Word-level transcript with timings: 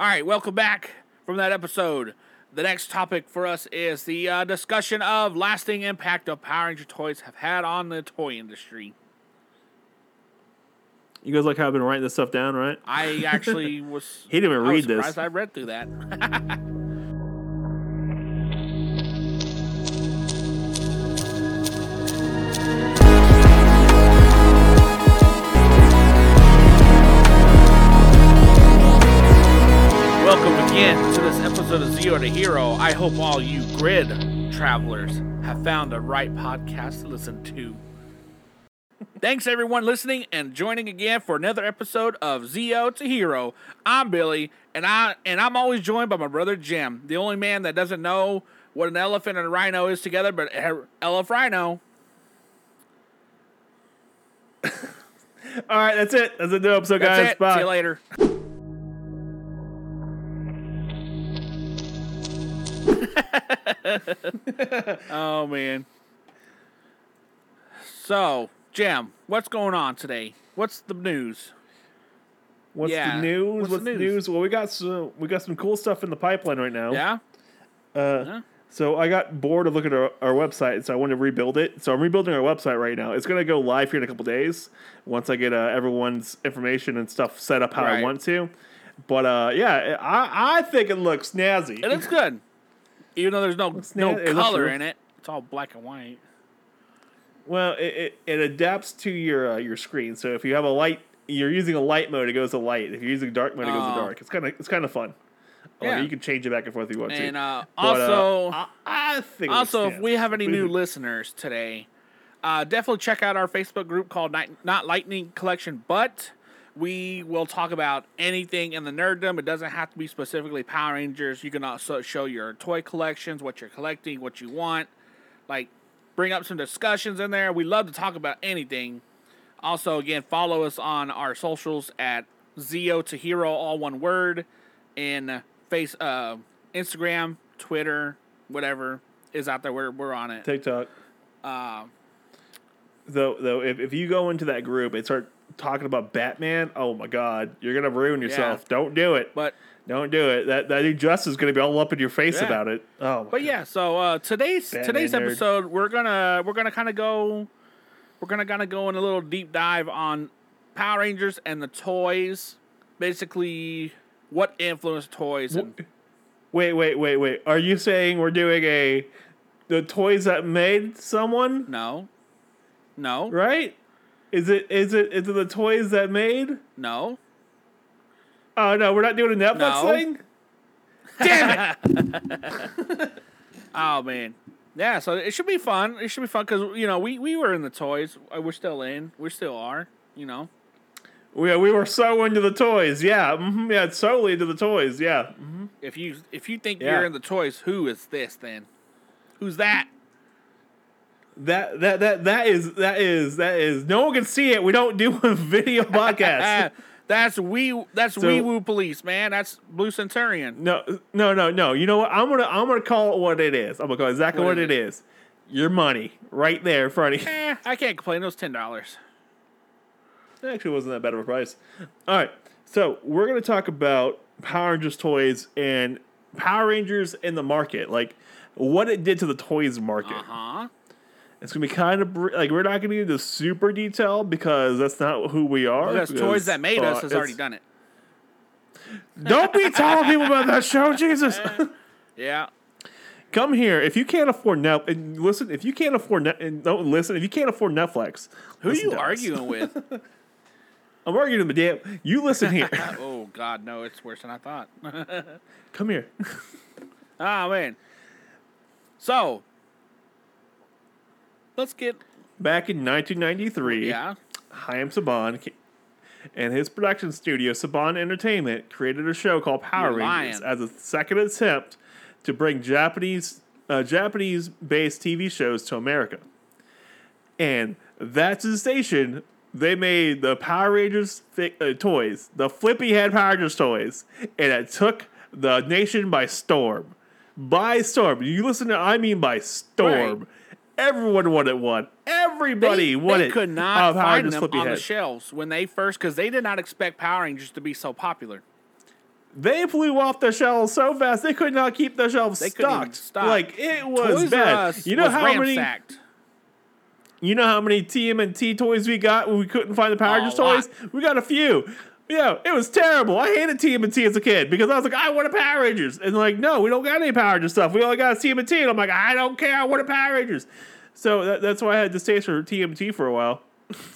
All 0.00 0.06
right, 0.06 0.24
welcome 0.24 0.54
back 0.54 0.92
from 1.26 1.36
that 1.36 1.52
episode. 1.52 2.14
The 2.54 2.62
next 2.62 2.90
topic 2.90 3.28
for 3.28 3.46
us 3.46 3.66
is 3.66 4.04
the 4.04 4.30
uh, 4.30 4.44
discussion 4.44 5.02
of 5.02 5.36
lasting 5.36 5.82
impact 5.82 6.26
of 6.26 6.40
Power 6.40 6.68
Ranger 6.68 6.84
toys 6.84 7.20
have 7.20 7.34
had 7.34 7.66
on 7.66 7.90
the 7.90 8.00
toy 8.00 8.32
industry. 8.32 8.94
You 11.22 11.34
guys 11.34 11.44
like 11.44 11.58
how 11.58 11.66
I've 11.66 11.74
been 11.74 11.82
writing 11.82 12.02
this 12.02 12.14
stuff 12.14 12.30
down, 12.30 12.54
right? 12.54 12.78
I 12.86 13.24
actually 13.26 13.82
was. 13.82 14.24
He 14.30 14.40
didn't 14.40 14.52
even 14.52 14.66
I 14.66 14.70
read 14.70 14.84
this. 14.86 15.18
I 15.18 15.26
read 15.26 15.52
through 15.52 15.66
that. 15.66 15.86
episode 31.70 31.86
of 31.86 31.94
Zeo 32.00 32.18
to 32.18 32.28
Hero. 32.28 32.72
I 32.72 32.90
hope 32.90 33.16
all 33.20 33.40
you 33.40 33.62
grid 33.76 34.08
travelers 34.52 35.22
have 35.44 35.62
found 35.62 35.92
the 35.92 36.00
right 36.00 36.34
podcast 36.34 37.02
to 37.02 37.06
listen 37.06 37.44
to. 37.44 37.76
Thanks 39.20 39.46
everyone 39.46 39.84
listening 39.84 40.26
and 40.32 40.52
joining 40.52 40.88
again 40.88 41.20
for 41.20 41.36
another 41.36 41.64
episode 41.64 42.16
of 42.20 42.42
Zeo 42.42 42.92
to 42.96 43.04
Hero. 43.04 43.54
I'm 43.86 44.10
Billy, 44.10 44.50
and 44.74 44.84
I 44.84 45.14
and 45.24 45.40
I'm 45.40 45.56
always 45.56 45.80
joined 45.80 46.10
by 46.10 46.16
my 46.16 46.26
brother 46.26 46.56
Jim, 46.56 47.02
the 47.06 47.16
only 47.16 47.36
man 47.36 47.62
that 47.62 47.76
doesn't 47.76 48.02
know 48.02 48.42
what 48.74 48.88
an 48.88 48.96
elephant 48.96 49.38
and 49.38 49.46
a 49.46 49.48
rhino 49.48 49.86
is 49.86 50.00
together, 50.00 50.32
but 50.32 50.50
elephant 51.00 51.30
rhino. 51.30 51.80
All 54.64 54.70
right, 55.70 55.94
that's 55.94 56.14
it. 56.14 56.36
That's 56.36 56.52
a 56.52 56.58
new 56.58 56.74
episode, 56.74 57.00
That's 57.00 57.20
guys. 57.20 57.30
it. 57.30 57.38
Bye. 57.38 57.54
See 57.54 57.60
you 57.60 57.66
later. 57.66 58.00
oh 65.10 65.46
man. 65.46 65.86
So, 68.04 68.50
Jim, 68.72 69.12
what's 69.26 69.48
going 69.48 69.74
on 69.74 69.94
today? 69.94 70.34
What's 70.54 70.80
the 70.80 70.94
news? 70.94 71.52
What's 72.74 72.92
Yeah, 72.92 73.16
the 73.16 73.22
news? 73.22 73.60
what's 73.62 73.70
What's, 73.70 73.84
the 73.84 73.90
news? 73.92 74.00
news? 74.00 74.28
Well, 74.28 74.40
we 74.40 74.48
got 74.48 74.70
some 74.70 75.12
we 75.18 75.28
got 75.28 75.42
some 75.42 75.56
cool 75.56 75.76
stuff 75.76 76.04
in 76.04 76.10
the 76.10 76.16
pipeline 76.16 76.58
right 76.58 76.72
now. 76.72 76.92
Yeah? 76.92 77.18
Uh, 77.94 78.24
Yeah. 78.26 78.40
So 78.72 78.96
I 78.96 79.08
got 79.08 79.40
bored 79.40 79.66
of 79.66 79.74
looking 79.74 79.92
at 79.92 79.98
our, 79.98 80.12
our 80.22 80.32
website, 80.32 80.84
so 80.84 80.92
I 80.92 80.96
wanted 80.96 81.16
to 81.16 81.20
rebuild 81.20 81.56
it. 81.56 81.82
So 81.82 81.92
I'm 81.92 82.00
rebuilding 82.00 82.32
our 82.32 82.40
website 82.40 82.80
right 82.80 82.96
now. 82.96 83.12
It's 83.12 83.26
gonna 83.26 83.44
go 83.44 83.58
live 83.58 83.90
here 83.90 83.98
in 83.98 84.04
a 84.04 84.06
couple 84.06 84.24
days 84.24 84.70
once 85.04 85.28
I 85.28 85.34
get 85.36 85.52
uh, 85.52 85.56
everyone's 85.74 86.36
information 86.44 86.96
and 86.96 87.10
stuff 87.10 87.40
set 87.40 87.62
up 87.62 87.74
how 87.74 87.82
Right. 87.84 87.98
I 87.98 88.02
want 88.02 88.20
to. 88.22 88.48
But 89.08 89.26
uh, 89.26 89.50
yeah, 89.54 89.96
I 90.00 90.58
I 90.58 90.62
think 90.62 90.88
it 90.90 90.96
looks 90.96 91.32
snazzy. 91.32 91.82
It 91.82 91.88
looks 91.88 92.06
good. 92.06 92.40
Even 93.16 93.32
though 93.32 93.40
there's 93.40 93.56
no 93.56 93.68
Looks 93.68 93.94
no 93.96 94.14
color 94.32 94.64
real- 94.64 94.74
in 94.74 94.82
it. 94.82 94.96
It's 95.18 95.28
all 95.28 95.40
black 95.42 95.74
and 95.74 95.84
white. 95.84 96.18
Well, 97.46 97.72
it, 97.78 97.82
it, 97.84 98.18
it 98.26 98.40
adapts 98.40 98.92
to 98.92 99.10
your 99.10 99.52
uh, 99.52 99.56
your 99.56 99.76
screen. 99.76 100.16
So 100.16 100.34
if 100.34 100.44
you 100.44 100.54
have 100.54 100.64
a 100.64 100.68
light, 100.70 101.00
you're 101.26 101.50
using 101.50 101.74
a 101.74 101.80
light 101.80 102.10
mode, 102.10 102.28
it 102.28 102.32
goes 102.32 102.50
to 102.52 102.58
light. 102.58 102.92
If 102.92 103.02
you're 103.02 103.10
using 103.10 103.32
dark 103.32 103.56
mode, 103.56 103.68
it 103.68 103.72
goes 103.72 103.82
to 103.82 103.92
Oh. 103.92 104.04
dark. 104.04 104.20
It's 104.20 104.30
kind 104.30 104.46
of 104.46 104.54
it's 104.58 104.68
kind 104.68 104.84
of 104.84 104.90
fun. 104.92 105.14
Like, 105.80 105.88
Yeah. 105.90 106.00
you 106.02 106.08
can 106.08 106.20
change 106.20 106.46
it 106.46 106.50
back 106.50 106.64
and 106.64 106.72
forth 106.72 106.90
if 106.90 106.96
you 106.96 107.00
want 107.00 107.12
And 107.12 107.34
to. 107.34 107.40
uh, 107.40 107.64
But, 107.76 107.82
uh, 107.82 107.86
also 107.86 108.50
I, 108.52 108.66
I 108.86 109.20
think 109.22 109.52
Also, 109.52 109.88
if 109.90 109.98
we 109.98 110.12
have 110.12 110.32
any 110.32 110.46
What 110.46 110.52
do 110.52 110.56
you 110.58 110.66
new 110.66 110.72
listeners 110.72 111.32
today, 111.32 111.86
uh, 112.44 112.64
definitely 112.64 112.98
check 112.98 113.22
out 113.22 113.36
our 113.36 113.48
Facebook 113.48 113.86
group 113.88 114.08
called 114.08 114.32
Night, 114.32 114.50
Not 114.64 114.86
Lightning 114.86 115.32
Collection. 115.34 115.82
But 115.88 116.32
we 116.76 117.22
will 117.22 117.46
talk 117.46 117.72
about 117.72 118.04
anything 118.18 118.72
in 118.72 118.84
the 118.84 118.90
nerddom. 118.90 119.38
It 119.38 119.44
doesn't 119.44 119.70
have 119.70 119.90
to 119.90 119.98
be 119.98 120.06
specifically 120.06 120.62
Power 120.62 120.94
Rangers. 120.94 121.42
You 121.42 121.50
can 121.50 121.64
also 121.64 122.00
show 122.00 122.24
your 122.24 122.54
toy 122.54 122.82
collections, 122.82 123.42
what 123.42 123.60
you're 123.60 123.70
collecting, 123.70 124.20
what 124.20 124.40
you 124.40 124.48
want. 124.48 124.88
Like, 125.48 125.68
bring 126.16 126.32
up 126.32 126.44
some 126.44 126.56
discussions 126.56 127.20
in 127.20 127.30
there. 127.30 127.52
We 127.52 127.64
love 127.64 127.86
to 127.86 127.92
talk 127.92 128.14
about 128.14 128.36
anything. 128.42 129.00
Also, 129.62 129.98
again, 129.98 130.22
follow 130.22 130.62
us 130.62 130.78
on 130.78 131.10
our 131.10 131.34
socials 131.34 131.90
at 131.98 132.24
Zeo 132.58 133.04
to 133.06 133.16
Hero, 133.16 133.50
all 133.50 133.78
one 133.78 134.00
word, 134.00 134.46
in 134.96 135.42
face, 135.68 135.94
uh, 136.00 136.36
Instagram, 136.74 137.36
Twitter, 137.58 138.16
whatever 138.48 139.00
is 139.32 139.48
out 139.48 139.62
there. 139.62 139.72
We're 139.72 139.90
we're 139.90 140.12
on 140.12 140.30
it. 140.30 140.44
TikTok. 140.44 140.88
Uh, 141.44 141.84
Though, 143.06 143.36
though, 143.40 143.60
if, 143.60 143.80
if 143.80 143.92
you 143.92 144.08
go 144.08 144.30
into 144.30 144.44
that 144.44 144.62
group 144.62 144.94
and 144.94 145.04
start 145.04 145.32
talking 145.60 145.86
about 145.86 146.12
Batman, 146.12 146.70
oh 146.74 146.94
my 146.94 147.06
God, 147.06 147.54
you're 147.60 147.74
gonna 147.74 147.90
ruin 147.90 148.20
yourself. 148.22 148.66
Don't 148.68 148.94
do 148.94 149.14
it. 149.14 149.32
but 149.34 149.54
Don't 149.86 150.10
do 150.10 150.28
it. 150.30 150.46
That 150.46 150.68
that 150.68 150.84
injustice 150.84 151.28
is 151.28 151.36
gonna 151.36 151.52
be 151.52 151.60
all 151.60 151.78
up 151.78 151.92
in 151.92 151.98
your 151.98 152.08
face 152.08 152.40
Yeah. 152.40 152.46
about 152.46 152.68
it. 152.68 152.84
Oh, 153.00 153.24
my 153.24 153.30
but 153.30 153.42
yeah. 153.42 153.64
So 153.64 153.96
uh, 153.98 154.18
today's 154.18 154.70
Batman 154.70 154.86
today's 154.86 155.12
nerd. 155.12 155.26
episode, 155.26 155.66
we're 155.66 155.88
gonna 155.88 156.42
we're 156.44 156.52
gonna 156.52 156.70
kind 156.70 156.88
of 156.88 156.94
go, 156.94 157.46
we're 158.20 158.28
gonna 158.28 158.46
kind 158.46 158.62
of 158.62 158.68
go 158.68 158.88
in 158.88 158.94
a 158.96 159.00
little 159.00 159.20
deep 159.20 159.52
dive 159.52 159.88
on 159.88 160.30
Power 160.74 161.00
Rangers 161.00 161.38
and 161.44 161.62
the 161.62 161.68
toys. 161.68 162.56
Basically, 162.98 163.92
what 164.30 164.54
influenced 164.58 165.10
toys 165.10 165.56
and 165.56 165.74
Wait, 166.52 166.72
wait, 166.72 166.98
wait, 166.98 167.16
wait. 167.16 167.42
Are 167.46 167.58
you 167.58 167.76
saying 167.76 168.18
we're 168.18 168.30
doing 168.30 168.62
a 168.64 169.06
the 169.68 169.82
toys 169.82 170.24
that 170.24 170.44
made 170.44 170.98
someone? 170.98 171.64
no, 171.68 172.08
no, 172.96 173.30
Right? 173.30 173.76
Is 174.32 174.48
it 174.48 174.66
is 174.70 174.94
it 174.94 175.12
is 175.12 175.28
it 175.28 175.32
the 175.32 175.44
toys 175.44 175.90
that 175.90 176.10
made? 176.10 176.58
no. 176.76 177.18
Oh 178.56 178.76
no, 178.76 178.92
we're 178.92 179.02
not 179.02 179.16
doing 179.16 179.32
a 179.40 179.44
Netflix 179.44 179.58
No. 179.58 179.92
thing. 179.92 180.18
Damn 181.18 181.76
it! 181.84 183.12
Oh 183.72 184.02
man, 184.02 184.34
yeah. 184.74 184.98
So 184.98 185.14
it 185.16 185.30
should 185.32 185.46
be 185.46 185.56
fun. 185.56 185.96
It 186.00 186.08
should 186.08 186.22
be 186.22 186.26
fun 186.26 186.44
because 186.44 186.76
you 186.76 186.86
know 186.88 186.98
we 186.98 187.18
we 187.20 187.36
were 187.36 187.54
in 187.54 187.62
the 187.62 187.70
toys. 187.70 188.18
Uh, 188.36 188.42
We're 188.42 188.50
still 188.52 188.82
in. 188.82 189.12
We 189.18 189.30
still 189.30 189.56
are. 189.56 189.86
You 190.16 190.26
know. 190.26 190.48
we, 191.34 191.54
we 191.56 191.70
were 191.70 191.86
so 191.86 192.24
into 192.24 192.40
the 192.40 192.50
toys. 192.52 193.02
Yeah, 193.04 193.36
hmm 193.36 193.70
yeah, 193.70 193.88
solely 193.90 194.32
into 194.32 194.46
the 194.46 194.56
toys. 194.56 195.00
Yeah. 195.00 195.30
If 195.80 195.96
you 195.96 196.16
if 196.32 196.48
you 196.48 196.58
think 196.58 196.80
Yeah. 196.82 196.96
you're 196.96 197.04
in 197.06 197.12
the 197.12 197.20
toys, 197.20 197.60
who 197.60 197.86
is 197.86 198.06
this 198.06 198.34
then? 198.34 198.66
Who's 199.38 199.56
that? 199.58 199.86
That 201.40 201.80
that 201.80 202.00
that 202.00 202.24
that 202.24 202.46
is 202.46 202.74
that 202.74 203.00
is 203.00 203.36
that 203.38 203.58
is. 203.58 203.84
No 203.84 204.04
one 204.04 204.14
can 204.14 204.24
see 204.24 204.52
it. 204.52 204.62
We 204.62 204.72
don't 204.72 204.96
do 204.96 205.18
a 205.22 205.34
video 205.34 205.84
podcast. 205.84 206.72
That's 207.06 207.38
we. 207.38 207.84
That's 207.94 208.14
So- 208.14 208.26
Wee 208.28 208.40
Woo 208.40 208.60
Police, 208.60 209.02
man. 209.02 209.30
That's 209.32 209.58
Blue 209.68 209.90
Centurion. 209.90 210.62
No, 210.62 210.82
no, 211.12 211.34
no, 211.34 211.50
no. 211.50 211.72
You 211.72 211.86
know 211.86 211.98
what? 211.98 212.12
I'm 212.12 212.28
gonna 212.28 212.44
I'm 212.44 212.68
gonna 212.68 212.80
call 212.82 213.14
it 213.14 213.18
what 213.18 213.40
it 213.40 213.54
is. 213.54 213.80
I'm 213.80 213.86
gonna 213.86 213.96
call 213.96 214.06
it 214.06 214.10
exactly 214.10 214.44
What 214.44 214.58
it 214.58 214.70
is. 214.70 215.02
Your 215.48 215.70
money 215.70 216.12
right 216.30 216.62
there 216.62 216.84
in 216.84 216.90
front 216.90 217.16
of 217.16 217.22
you. 217.22 217.28
Eh, 217.28 217.56
I 217.64 217.74
can't 217.74 217.96
complain. 217.96 218.22
It 218.22 218.26
was 218.26 218.36
ten 218.36 218.52
dollars. 218.52 218.96
It 220.42 220.46
actually 220.48 220.70
wasn't 220.70 220.92
that 220.94 221.00
bad 221.02 221.14
of 221.14 221.20
a 221.20 221.24
price. 221.24 221.56
All 222.06 222.16
right, 222.16 222.30
so 222.64 222.98
we're 223.02 223.26
gonna 223.26 223.40
talk 223.40 223.66
about 223.66 224.20
Power 224.42 224.72
Rangers 224.72 224.96
toys 224.96 225.48
and 225.56 225.98
Power 226.36 226.68
Rangers 226.68 227.14
in 227.14 227.34
the 227.34 227.42
market, 227.42 227.90
like 227.90 228.14
what 228.54 228.88
it 228.88 229.02
did 229.02 229.18
to 229.18 229.26
the 229.26 229.34
toys 229.34 229.80
market. 229.80 230.16
Uh 230.16 230.22
huh. 230.22 230.68
It's 231.40 231.52
gonna 231.52 231.66
be 231.66 231.72
kind 231.72 232.02
of 232.02 232.12
br- 232.12 232.30
like 232.34 232.50
we're 232.50 232.62
not 232.62 232.82
gonna 232.82 232.94
get 232.94 233.02
into 233.02 233.18
super 233.18 233.72
detail 233.72 234.24
because 234.24 234.78
that's 234.78 235.00
not 235.00 235.30
who 235.30 235.46
we 235.46 235.66
are. 235.66 235.92
Because 235.92 236.10
toys 236.10 236.44
that 236.46 236.60
made 236.60 236.82
us 236.82 236.98
uh, 236.98 237.00
has 237.02 237.12
already 237.14 237.34
done 237.34 237.54
it. 237.54 237.62
Don't 239.22 239.52
be 239.52 239.70
telling 239.70 240.04
people 240.04 240.26
about 240.26 240.46
that 240.46 240.64
show, 240.64 240.92
Jesus. 240.96 241.40
Yeah. 242.16 242.48
Come 243.32 243.52
here 243.52 243.80
if 243.80 243.96
you 243.96 244.04
can't 244.04 244.28
afford 244.28 244.58
net. 244.58 244.88
And 244.88 245.20
listen, 245.20 245.50
if 245.50 245.64
you 245.64 245.72
can't 245.72 245.94
afford 245.94 246.24
net, 246.24 246.40
and 246.40 246.62
don't 246.62 246.90
listen. 246.90 247.16
If 247.16 247.22
you 247.22 247.28
can't 247.28 247.48
afford 247.48 247.72
Netflix, 247.72 248.28
Who 248.60 248.70
are 248.70 248.74
you 248.74 248.92
arguing 248.92 249.46
with? 249.46 249.76
I'm 251.06 251.16
arguing 251.16 251.46
with 251.46 251.56
damn. 251.56 252.00
You 252.02 252.22
listen 252.24 252.50
here. 252.50 252.68
oh 253.00 253.30
God, 253.32 253.64
no! 253.64 253.84
It's 253.84 254.04
worse 254.04 254.22
than 254.22 254.30
I 254.30 254.38
thought. 254.38 254.68
Come 255.72 255.88
here. 255.88 256.08
Ah 257.18 257.48
man. 257.48 257.76
So 258.98 259.42
let's 261.60 261.72
get 261.74 261.96
Back 262.40 262.70
in 262.70 262.82
1993, 262.84 263.88
yeah. 263.88 264.14
Chaim 264.50 264.88
Saban 264.88 265.52
and 266.34 266.52
his 266.54 266.70
production 266.70 267.12
studio, 267.12 267.52
Saban 267.52 267.98
Entertainment, 267.98 268.72
created 268.72 269.06
a 269.06 269.12
show 269.12 269.40
called 269.42 269.60
Power 269.62 269.90
You're 269.90 269.98
Rangers 269.98 270.40
lying. 270.40 270.52
as 270.52 270.60
a 270.60 270.68
second 270.68 271.18
attempt 271.18 271.76
to 272.22 272.32
bring 272.32 272.62
Japanese 272.62 273.42
uh, 273.68 273.82
Japanese-based 273.82 275.00
TV 275.00 275.30
shows 275.30 275.62
to 275.64 275.76
America. 275.76 276.18
And 277.38 277.76
that 278.00 278.42
sensation, 278.42 279.22
they 279.54 279.74
made 279.74 280.22
the 280.22 280.34
Power 280.36 280.72
Rangers 280.72 281.22
fi- 281.30 281.54
uh, 281.60 281.74
toys, 281.74 282.30
the 282.34 282.48
flippy 282.48 282.94
head 282.94 283.12
Power 283.12 283.30
Rangers 283.32 283.54
toys, 283.54 284.04
and 284.38 284.50
it 284.50 284.70
took 284.70 285.08
the 285.32 285.60
nation 285.60 286.10
by 286.10 286.26
storm. 286.26 286.94
By 287.36 287.82
storm. 287.82 288.22
You 288.22 288.44
listen 288.44 288.68
to, 288.68 288.76
I 288.76 288.98
mean 288.98 289.20
by 289.20 289.38
storm. 289.38 290.20
Right. 290.20 290.28
Everyone 290.80 291.30
wanted 291.30 291.54
one. 291.54 291.88
Everybody 292.06 292.90
they, 292.90 292.96
wanted. 292.96 293.26
they 293.26 293.30
could 293.30 293.50
not 293.50 293.94
Power 293.94 294.02
find 294.02 294.32
them 294.32 294.44
on 294.44 294.68
the 294.70 294.76
shelves 294.76 295.30
when 295.32 295.50
they 295.50 295.66
first 295.66 295.98
because 295.98 296.16
they 296.16 296.30
did 296.30 296.42
not 296.42 296.58
expect 296.58 296.96
Power 296.96 297.24
Rangers 297.24 297.50
to 297.50 297.60
be 297.60 297.74
so 297.74 297.92
popular. 297.92 298.42
they 299.36 299.66
flew 299.66 299.98
off 300.00 300.20
the 300.20 300.32
shelves 300.32 300.72
so 300.72 300.94
fast 300.94 301.22
they 301.22 301.34
could 301.34 301.52
not 301.52 301.74
keep 301.74 301.96
the 301.98 302.08
shelves 302.08 302.40
They 302.40 302.48
stocked. 302.48 302.96
stock. 302.96 303.26
Like 303.26 303.58
it 303.58 303.86
was 303.86 304.22
Toys 304.22 304.30
bad. 304.30 304.86
You 304.86 304.96
know 304.96 305.10
how 305.10 305.34
many? 305.34 305.58
You 307.22 307.34
know 307.34 307.44
how 307.44 307.60
many 307.60 307.82
TMNT 307.82 308.56
toys 308.56 308.88
we 308.88 308.96
got 308.96 309.28
when 309.28 309.38
we 309.38 309.46
couldn't 309.46 309.74
find 309.74 309.92
the 309.92 309.98
Power 309.98 310.16
Rangers 310.16 310.34
toys? 310.34 310.70
We 310.92 311.02
got 311.02 311.18
a 311.18 311.22
few. 311.22 311.68
Yeah, 312.10 312.38
it 312.44 312.52
was 312.52 312.68
terrible. 312.68 313.16
I 313.16 313.28
hated 313.28 313.60
TMNT 313.60 314.04
as 314.04 314.16
a 314.16 314.20
kid 314.20 314.50
because 314.50 314.68
I 314.68 314.74
was 314.74 314.82
like, 314.82 314.94
I 314.94 315.10
want 315.10 315.28
a 315.28 315.30
Power 315.30 315.62
Rangers. 315.62 315.96
And 315.96 316.16
like, 316.16 316.38
no, 316.40 316.60
we 316.60 316.68
don't 316.68 316.82
got 316.82 317.00
any 317.00 317.12
Power 317.12 317.34
Rangers 317.34 317.52
stuff. 317.52 317.72
We 317.72 317.84
only 317.84 317.96
got 317.96 318.16
a 318.16 318.20
TMNT. 318.20 318.62
And 318.62 318.68
I'm 318.70 318.76
like, 318.76 318.90
I 318.90 319.14
don't 319.14 319.38
care. 319.38 319.54
I 319.54 319.62
want 319.64 319.80
a 319.80 319.84
Power 319.84 320.14
Rangers. 320.14 320.48
So 320.92 321.24
that, 321.24 321.40
that's 321.40 321.62
why 321.62 321.76
I 321.76 321.78
had 321.78 321.92
distaste 321.92 322.26
for 322.26 322.42
TMNT 322.42 322.92
for 322.92 323.06
a 323.06 323.12
while. 323.12 323.42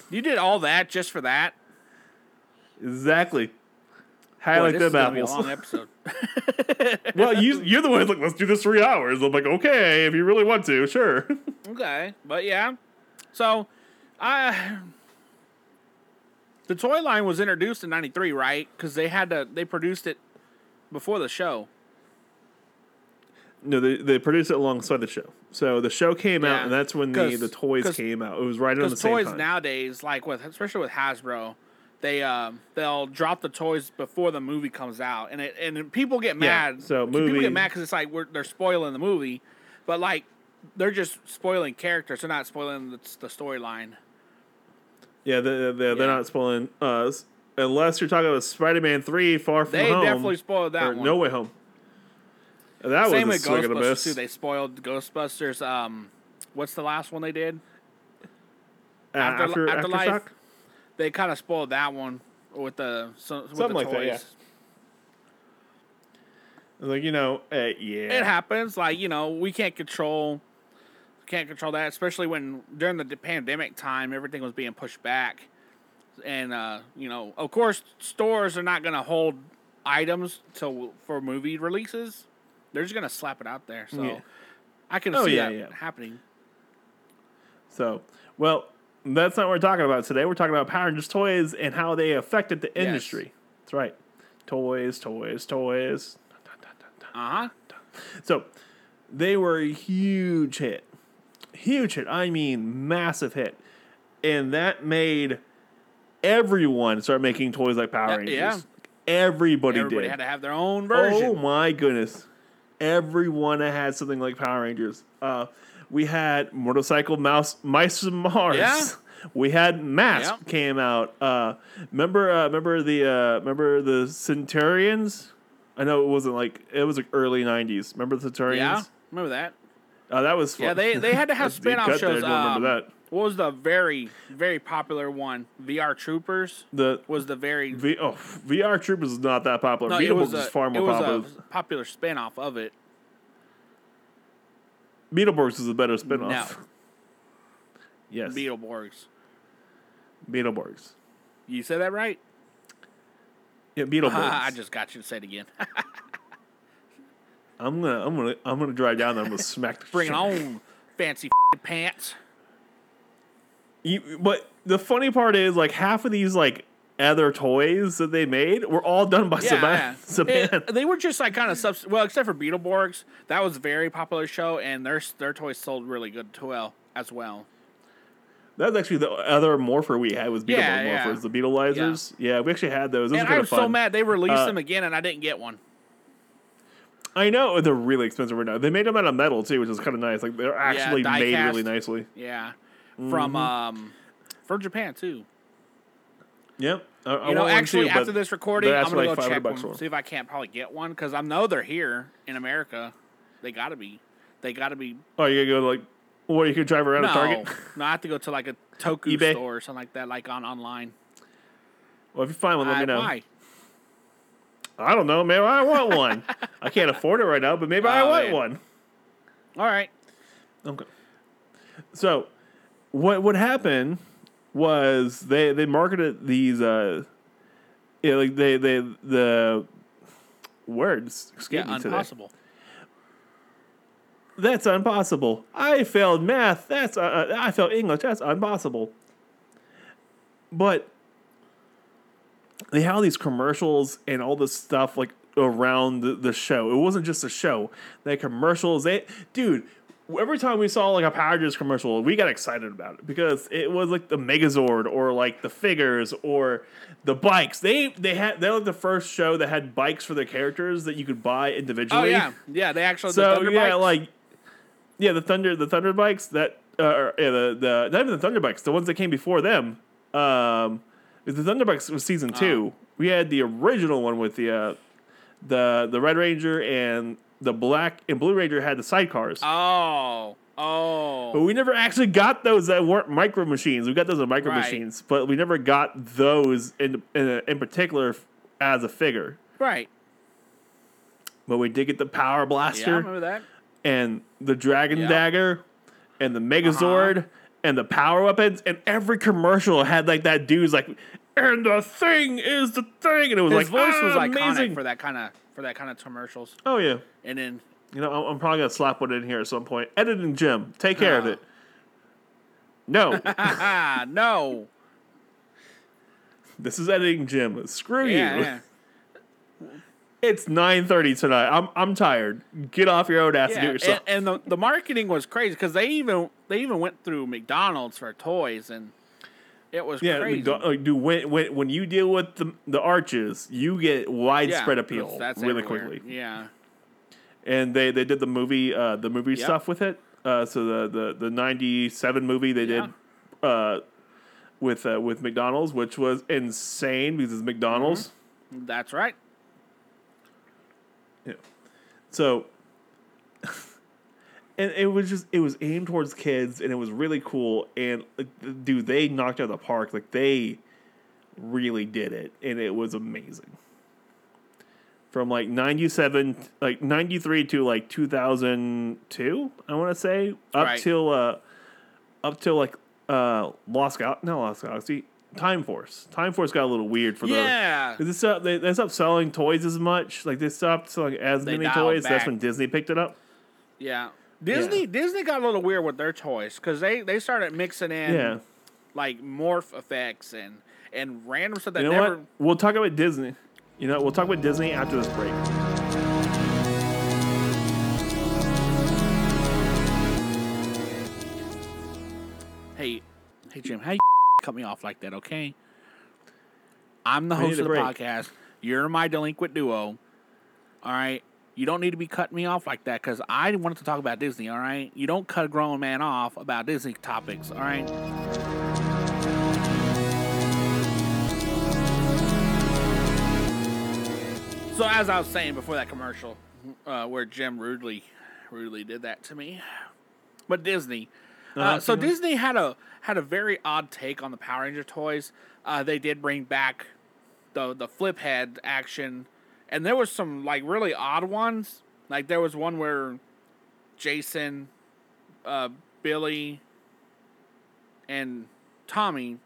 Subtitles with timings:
[0.09, 1.55] You did all that just for that.
[2.81, 3.51] Exactly.
[4.39, 5.31] How Boy, like them gonna be a apples.
[5.37, 5.89] long episode.
[7.15, 9.21] well, you, you're the one who's like, let's do this three hours.
[9.21, 11.27] I'm like, okay, if you really want to, sure.
[11.67, 12.75] Okay, but yeah.
[13.33, 13.65] So,
[14.19, 14.77] I
[16.67, 18.67] the toy line was introduced in '93, right?
[18.75, 20.17] Because they had to they produced it
[20.91, 21.67] before the show.
[23.63, 25.33] no, they, they produced it alongside the show.
[25.51, 26.55] So the show came Yeah.
[26.57, 28.39] out, and that's when the, the toys came out.
[28.39, 29.37] It was right on the same toys time.
[29.37, 31.55] nowadays, like with especially with Hasbro,
[32.01, 36.19] they um they'll drop the toys before the movie comes out, and it and people
[36.19, 36.83] get Yeah, mad.
[36.83, 39.41] so people get mad because it's like we're, they're spoiling the movie,
[39.87, 40.25] but like
[40.75, 42.21] they're just spoiling characters.
[42.21, 43.93] They're not spoiling the, the storyline.
[45.25, 46.13] Yeah, they're, they're, they're Yeah.
[46.15, 47.25] not spoiling us
[47.57, 50.05] unless you're talking about Spider-Man Three: Far From They Home.
[50.05, 51.03] definitely spoiled that or one.
[51.05, 51.51] No Way Home.
[52.81, 54.03] That Same was with a swing and a Ghostbusters miss.
[54.03, 54.13] too.
[54.13, 55.65] They spoiled Ghostbusters.
[55.65, 56.11] Um,
[56.53, 57.59] what's the last one they did?
[59.13, 60.09] Uh, After- after, Afterlife?
[60.09, 60.21] Aftershock?
[60.97, 62.21] They kind of spoiled that one
[62.53, 63.95] with the so, with Something the like toys.
[63.95, 64.23] that,
[66.81, 66.87] yeah.
[66.87, 68.11] Like you know, uh, yeah.
[68.19, 68.77] It happens.
[68.77, 70.41] Like you know, we can't control
[71.25, 75.41] can't control that, especially when during the pandemic time, everything was being pushed back,
[76.23, 79.35] and uh, you know, of course, stores are not going to hold
[79.85, 82.25] items till for movie releases.
[82.73, 83.87] They're just going to slap it out there.
[83.89, 84.19] So Yeah.
[84.89, 85.67] I can Oh, see yeah, that yeah.
[85.73, 86.19] happening.
[87.69, 88.01] So,
[88.37, 88.65] well,
[89.05, 90.25] that's not what we're talking about today.
[90.25, 92.85] We're talking about Power Rangers toys and how they affected the Yes.
[92.87, 93.33] industry.
[93.63, 93.95] That's right.
[94.45, 96.17] Toys, toys, toys.
[97.13, 97.49] Uh huh.
[98.23, 98.45] So,
[99.11, 100.83] they were a huge hit.
[101.55, 102.07] Huge hit.
[102.07, 103.57] I mean, massive hit.
[104.23, 105.39] And that made
[106.23, 108.33] everyone start making toys like Power Rangers.
[108.35, 108.59] yeah.
[109.07, 110.09] Everybody, Everybody did.
[110.11, 111.23] had to have their own version.
[111.27, 112.25] Oh my goodness.
[112.79, 115.03] Everyone had something like Power Rangers.
[115.21, 115.45] Uh,
[115.91, 118.57] we had Motorcycle Mouse Mice from Mars.
[118.57, 118.85] Yeah.
[119.33, 120.37] We had Mask Yeah.
[120.51, 121.15] came out.
[121.19, 121.55] Uh,
[121.91, 125.33] remember uh, remember the uh, remember the Centurions?
[125.75, 127.93] I know it wasn't like it was like early nineties.
[127.95, 128.59] Remember the Centurions?
[128.59, 129.53] yeah, remember that?
[130.11, 130.67] Oh, that was fun.
[130.67, 132.23] Yeah, they they had to have a spin-off cut there, shows.
[132.23, 132.91] I remember um, that.
[133.09, 135.45] What was the very very popular one?
[135.63, 138.13] VR Troopers The was the very V, oh,
[138.45, 139.89] VR Troopers is not that popular.
[139.89, 141.19] no, Beetleborgs is far more it was popular.
[141.39, 142.73] a popular spin-off of it.
[145.13, 146.57] Beetleborgs is a better spin-off.
[146.57, 146.63] No.
[148.11, 148.33] Yes.
[148.33, 149.05] Beetleborgs.
[150.31, 150.91] Beetleborgs.
[151.47, 152.17] You said that right?
[153.75, 154.13] Yeah, Beetleborgs.
[154.13, 155.45] I just got you to say it again.
[157.59, 159.23] I'm gonna, I'm gonna, I'm gonna drive down there.
[159.23, 160.61] I'm gonna smack the Bring it on,
[160.97, 161.29] fancy
[161.63, 162.15] pants.
[163.83, 166.65] You, but the funny part is, like half of these like
[166.99, 169.61] other toys that they made were all done by Yeah, Saban.
[169.61, 169.93] yeah.
[170.05, 170.53] Saban.
[170.69, 171.85] It- they were just like kind of subs.
[171.87, 175.85] Well, except for Beetleborgs, that was a very popular show, and their their toys sold
[175.85, 177.45] really good too well as well.
[178.57, 182.13] that was actually the other morpher we had was Beetleborg Yeah, morphers, the Beetleizers.
[182.17, 182.39] Yeah.
[182.39, 183.11] we actually had those.
[183.11, 183.65] Those and were I kind was of fun.
[183.65, 185.59] so mad they released Uh, them again, and I didn't get one.
[187.15, 188.57] I know they're really expensive right now.
[188.57, 190.21] They made them out of metal too, which is kind of nice.
[190.21, 191.55] Like they're actually die made cast.
[191.55, 192.05] really nicely.
[192.15, 192.51] Yeah,
[192.99, 193.09] Mm-hmm.
[193.09, 193.93] from um,
[194.45, 195.23] from Japan too.
[196.57, 196.85] Yep.
[197.05, 199.75] I, I You know, actually, too, after this recording, I'm gonna like go check them,
[199.75, 202.93] see if I can't probably get one because I know they're here in America.
[203.41, 203.99] They gotta be.
[204.41, 204.97] They gotta be.
[205.19, 205.81] Oh, you gotta go to like,
[206.27, 207.47] well, you could drive around No, a Target.
[207.75, 209.31] no, I have to go to like a Toku eBay?
[209.33, 210.93] store or something like that, like on online.
[212.13, 212.99] Well, if you find one, let I- me know.
[212.99, 213.21] Why?
[214.77, 215.23] I don't know.
[215.23, 216.23] Maybe I want one.
[216.61, 218.33] I can't afford it right now, but maybe I Oh, want man.
[218.33, 218.59] one.
[219.57, 219.89] All right.
[220.65, 220.85] Okay.
[221.93, 222.27] So,
[222.91, 223.97] what what happened
[224.53, 227.03] was they they marketed these uh,
[228.03, 229.65] yeah, like they they the
[230.67, 231.89] words escape Yeah, me today.
[231.95, 232.31] impossible.
[234.37, 235.45] That's impossible.
[235.53, 236.67] I failed math.
[236.67, 238.01] That's uh, uh, I failed English.
[238.01, 238.91] That's impossible.
[240.51, 240.89] But
[242.75, 246.71] they had all these commercials and all this stuff like around the, the show.
[246.71, 247.71] It wasn't just a show.
[248.03, 248.83] They had commercials.
[248.83, 249.63] They dude.
[250.19, 253.47] Every time we saw like a Power Rangers commercial, we got excited about it because
[253.49, 256.61] it was like the Megazord or like the figures or
[257.05, 257.59] the bikes.
[257.59, 260.95] They they had they're like the first show that had bikes for their characters that
[260.95, 262.01] you could buy individually.
[262.03, 262.71] Oh yeah, yeah.
[262.71, 263.81] They actually So Thunder yeah, Bikes?
[263.81, 264.09] like
[264.99, 268.19] yeah, the thunder the thunder bikes that uh, or, yeah the the not even the
[268.19, 269.79] thunder bikes the ones that came before them.
[270.13, 270.81] Um,
[271.25, 272.73] the thunder bikes was season two.
[272.73, 272.79] Oh.
[272.97, 274.73] We had the original one with the uh,
[275.45, 279.39] the the Red Ranger and the Black and Blue Ranger had the sidecars.
[279.43, 281.33] Oh, Oh.
[281.33, 283.87] But we never actually got those that weren't micro machines.
[283.87, 284.59] We got those as micro Right.
[284.61, 288.15] machines, but we never got those in in, in particular
[288.61, 289.37] as a figure.
[289.59, 289.89] right.
[291.47, 292.89] But we did get the Power blaster.
[292.91, 293.41] Yeah, remember that.
[293.83, 295.07] and the Dragon Yeah.
[295.07, 295.59] Dagger
[296.19, 297.25] and the Megazord
[297.65, 298.61] and the power weapons.
[298.65, 300.87] And every commercial had like that dude's like,
[301.35, 304.45] and the thing is the thing, and it was His like voice was "Ah, iconic
[304.51, 304.73] amazing.
[304.75, 306.55] for that kind of for that kind of commercials.
[306.65, 307.59] oh yeah, And then
[307.93, 309.89] you know I'm, I'm probably gonna slap one in here at some point.
[309.97, 311.29] Editing Jim, take care of Ah.
[311.29, 311.39] it.
[312.87, 314.67] No, no.
[316.59, 317.65] this is editing Jim.
[317.67, 318.41] Screw Yeah, you.
[318.43, 318.59] yeah.
[320.25, 321.47] It's 9:30 tonight.
[321.49, 322.41] I'm I'm tired.
[322.71, 323.99] Get off your own ass and do Yeah, it yourself.
[324.07, 327.97] and, and the, the marketing was crazy because they even they even went through McDonald's
[327.97, 328.91] for toys and
[329.71, 330.43] it was yeah, crazy.
[330.49, 334.81] Like, dude, when, when when you deal with the the arches, you get widespread Yeah,
[334.81, 335.89] appeal that's really everywhere.
[335.89, 336.15] quickly.
[336.15, 336.47] Yeah,
[337.45, 339.39] And they, they did the movie uh, the movie Yep.
[339.39, 339.99] stuff with it.
[340.23, 342.87] Uh, so the, the the '97 movie they Yeah.
[342.87, 342.93] did
[343.43, 343.79] uh,
[344.59, 348.11] with uh, with McDonald's, which was insane because it's McDonald's.
[348.51, 349.15] that's right.
[351.25, 351.33] Yeah.
[352.11, 352.45] So,
[354.57, 357.67] and it was just it was aimed towards kids, and it was really cool.
[357.75, 358.27] And like,
[358.63, 359.93] dude, they knocked out of the park.
[359.93, 360.59] Like they
[361.37, 363.57] really did it, and it was amazing.
[365.11, 369.99] From like ninety seven, like ninety three to like two thousand two, I want to
[369.99, 370.79] say up Right.
[370.79, 371.37] till uh,
[372.23, 372.75] up till like
[373.07, 375.05] uh Lost Gal, no Lost Galaxy,
[375.37, 376.07] Time Force.
[376.11, 379.31] Time Force got a little weird for the Yeah, they stopped, they, they stopped selling
[379.31, 380.25] toys as much.
[380.25, 382.03] Like they stopped selling as They many dialed toys.
[382.03, 383.17] That's when Disney picked it up.
[383.79, 384.09] yeah.
[384.43, 388.13] Disney Disney got a little weird with their toys because they they started mixing in
[388.13, 388.37] yeah.
[388.93, 390.57] like morph effects and
[390.93, 392.15] and random stuff that You know never.
[392.17, 392.25] what?
[392.37, 393.33] We'll talk about Disney.
[393.79, 395.33] You know, we'll talk about Disney after this break.
[402.77, 403.01] Hey,
[403.53, 403.99] hey Jim, how you
[404.45, 405.13] cut me off like that?
[405.15, 405.55] Okay.
[407.05, 407.83] I'm the host of the break.
[407.83, 408.29] podcast.
[408.61, 409.97] You're my delinquent duo.
[410.83, 411.23] All right.
[411.55, 413.97] You don't need to be cutting me off like that because I wanted to talk
[413.97, 414.49] about Disney.
[414.49, 414.91] All right.
[414.93, 417.49] You don't cut a grown man off about Disney topics.
[417.49, 417.87] All right.
[424.75, 426.37] So as I was saying before that commercial,
[426.85, 428.03] uh, where Jim rudely,
[428.51, 429.61] rudely did that to me,
[430.47, 431.07] but Disney.
[431.55, 431.95] Uh, Uh-huh, so.
[431.95, 435.31] Disney had a had a very odd take on the Power Ranger toys.
[435.65, 436.87] Uh, they did bring back
[437.53, 439.27] the the flip head action,
[439.69, 441.81] and there was some like really odd ones.
[442.09, 443.19] Like there was one where
[443.97, 444.67] Jason,
[445.45, 445.69] uh,
[446.03, 446.61] Billy,
[448.07, 448.47] and
[448.87, 449.37] Tommy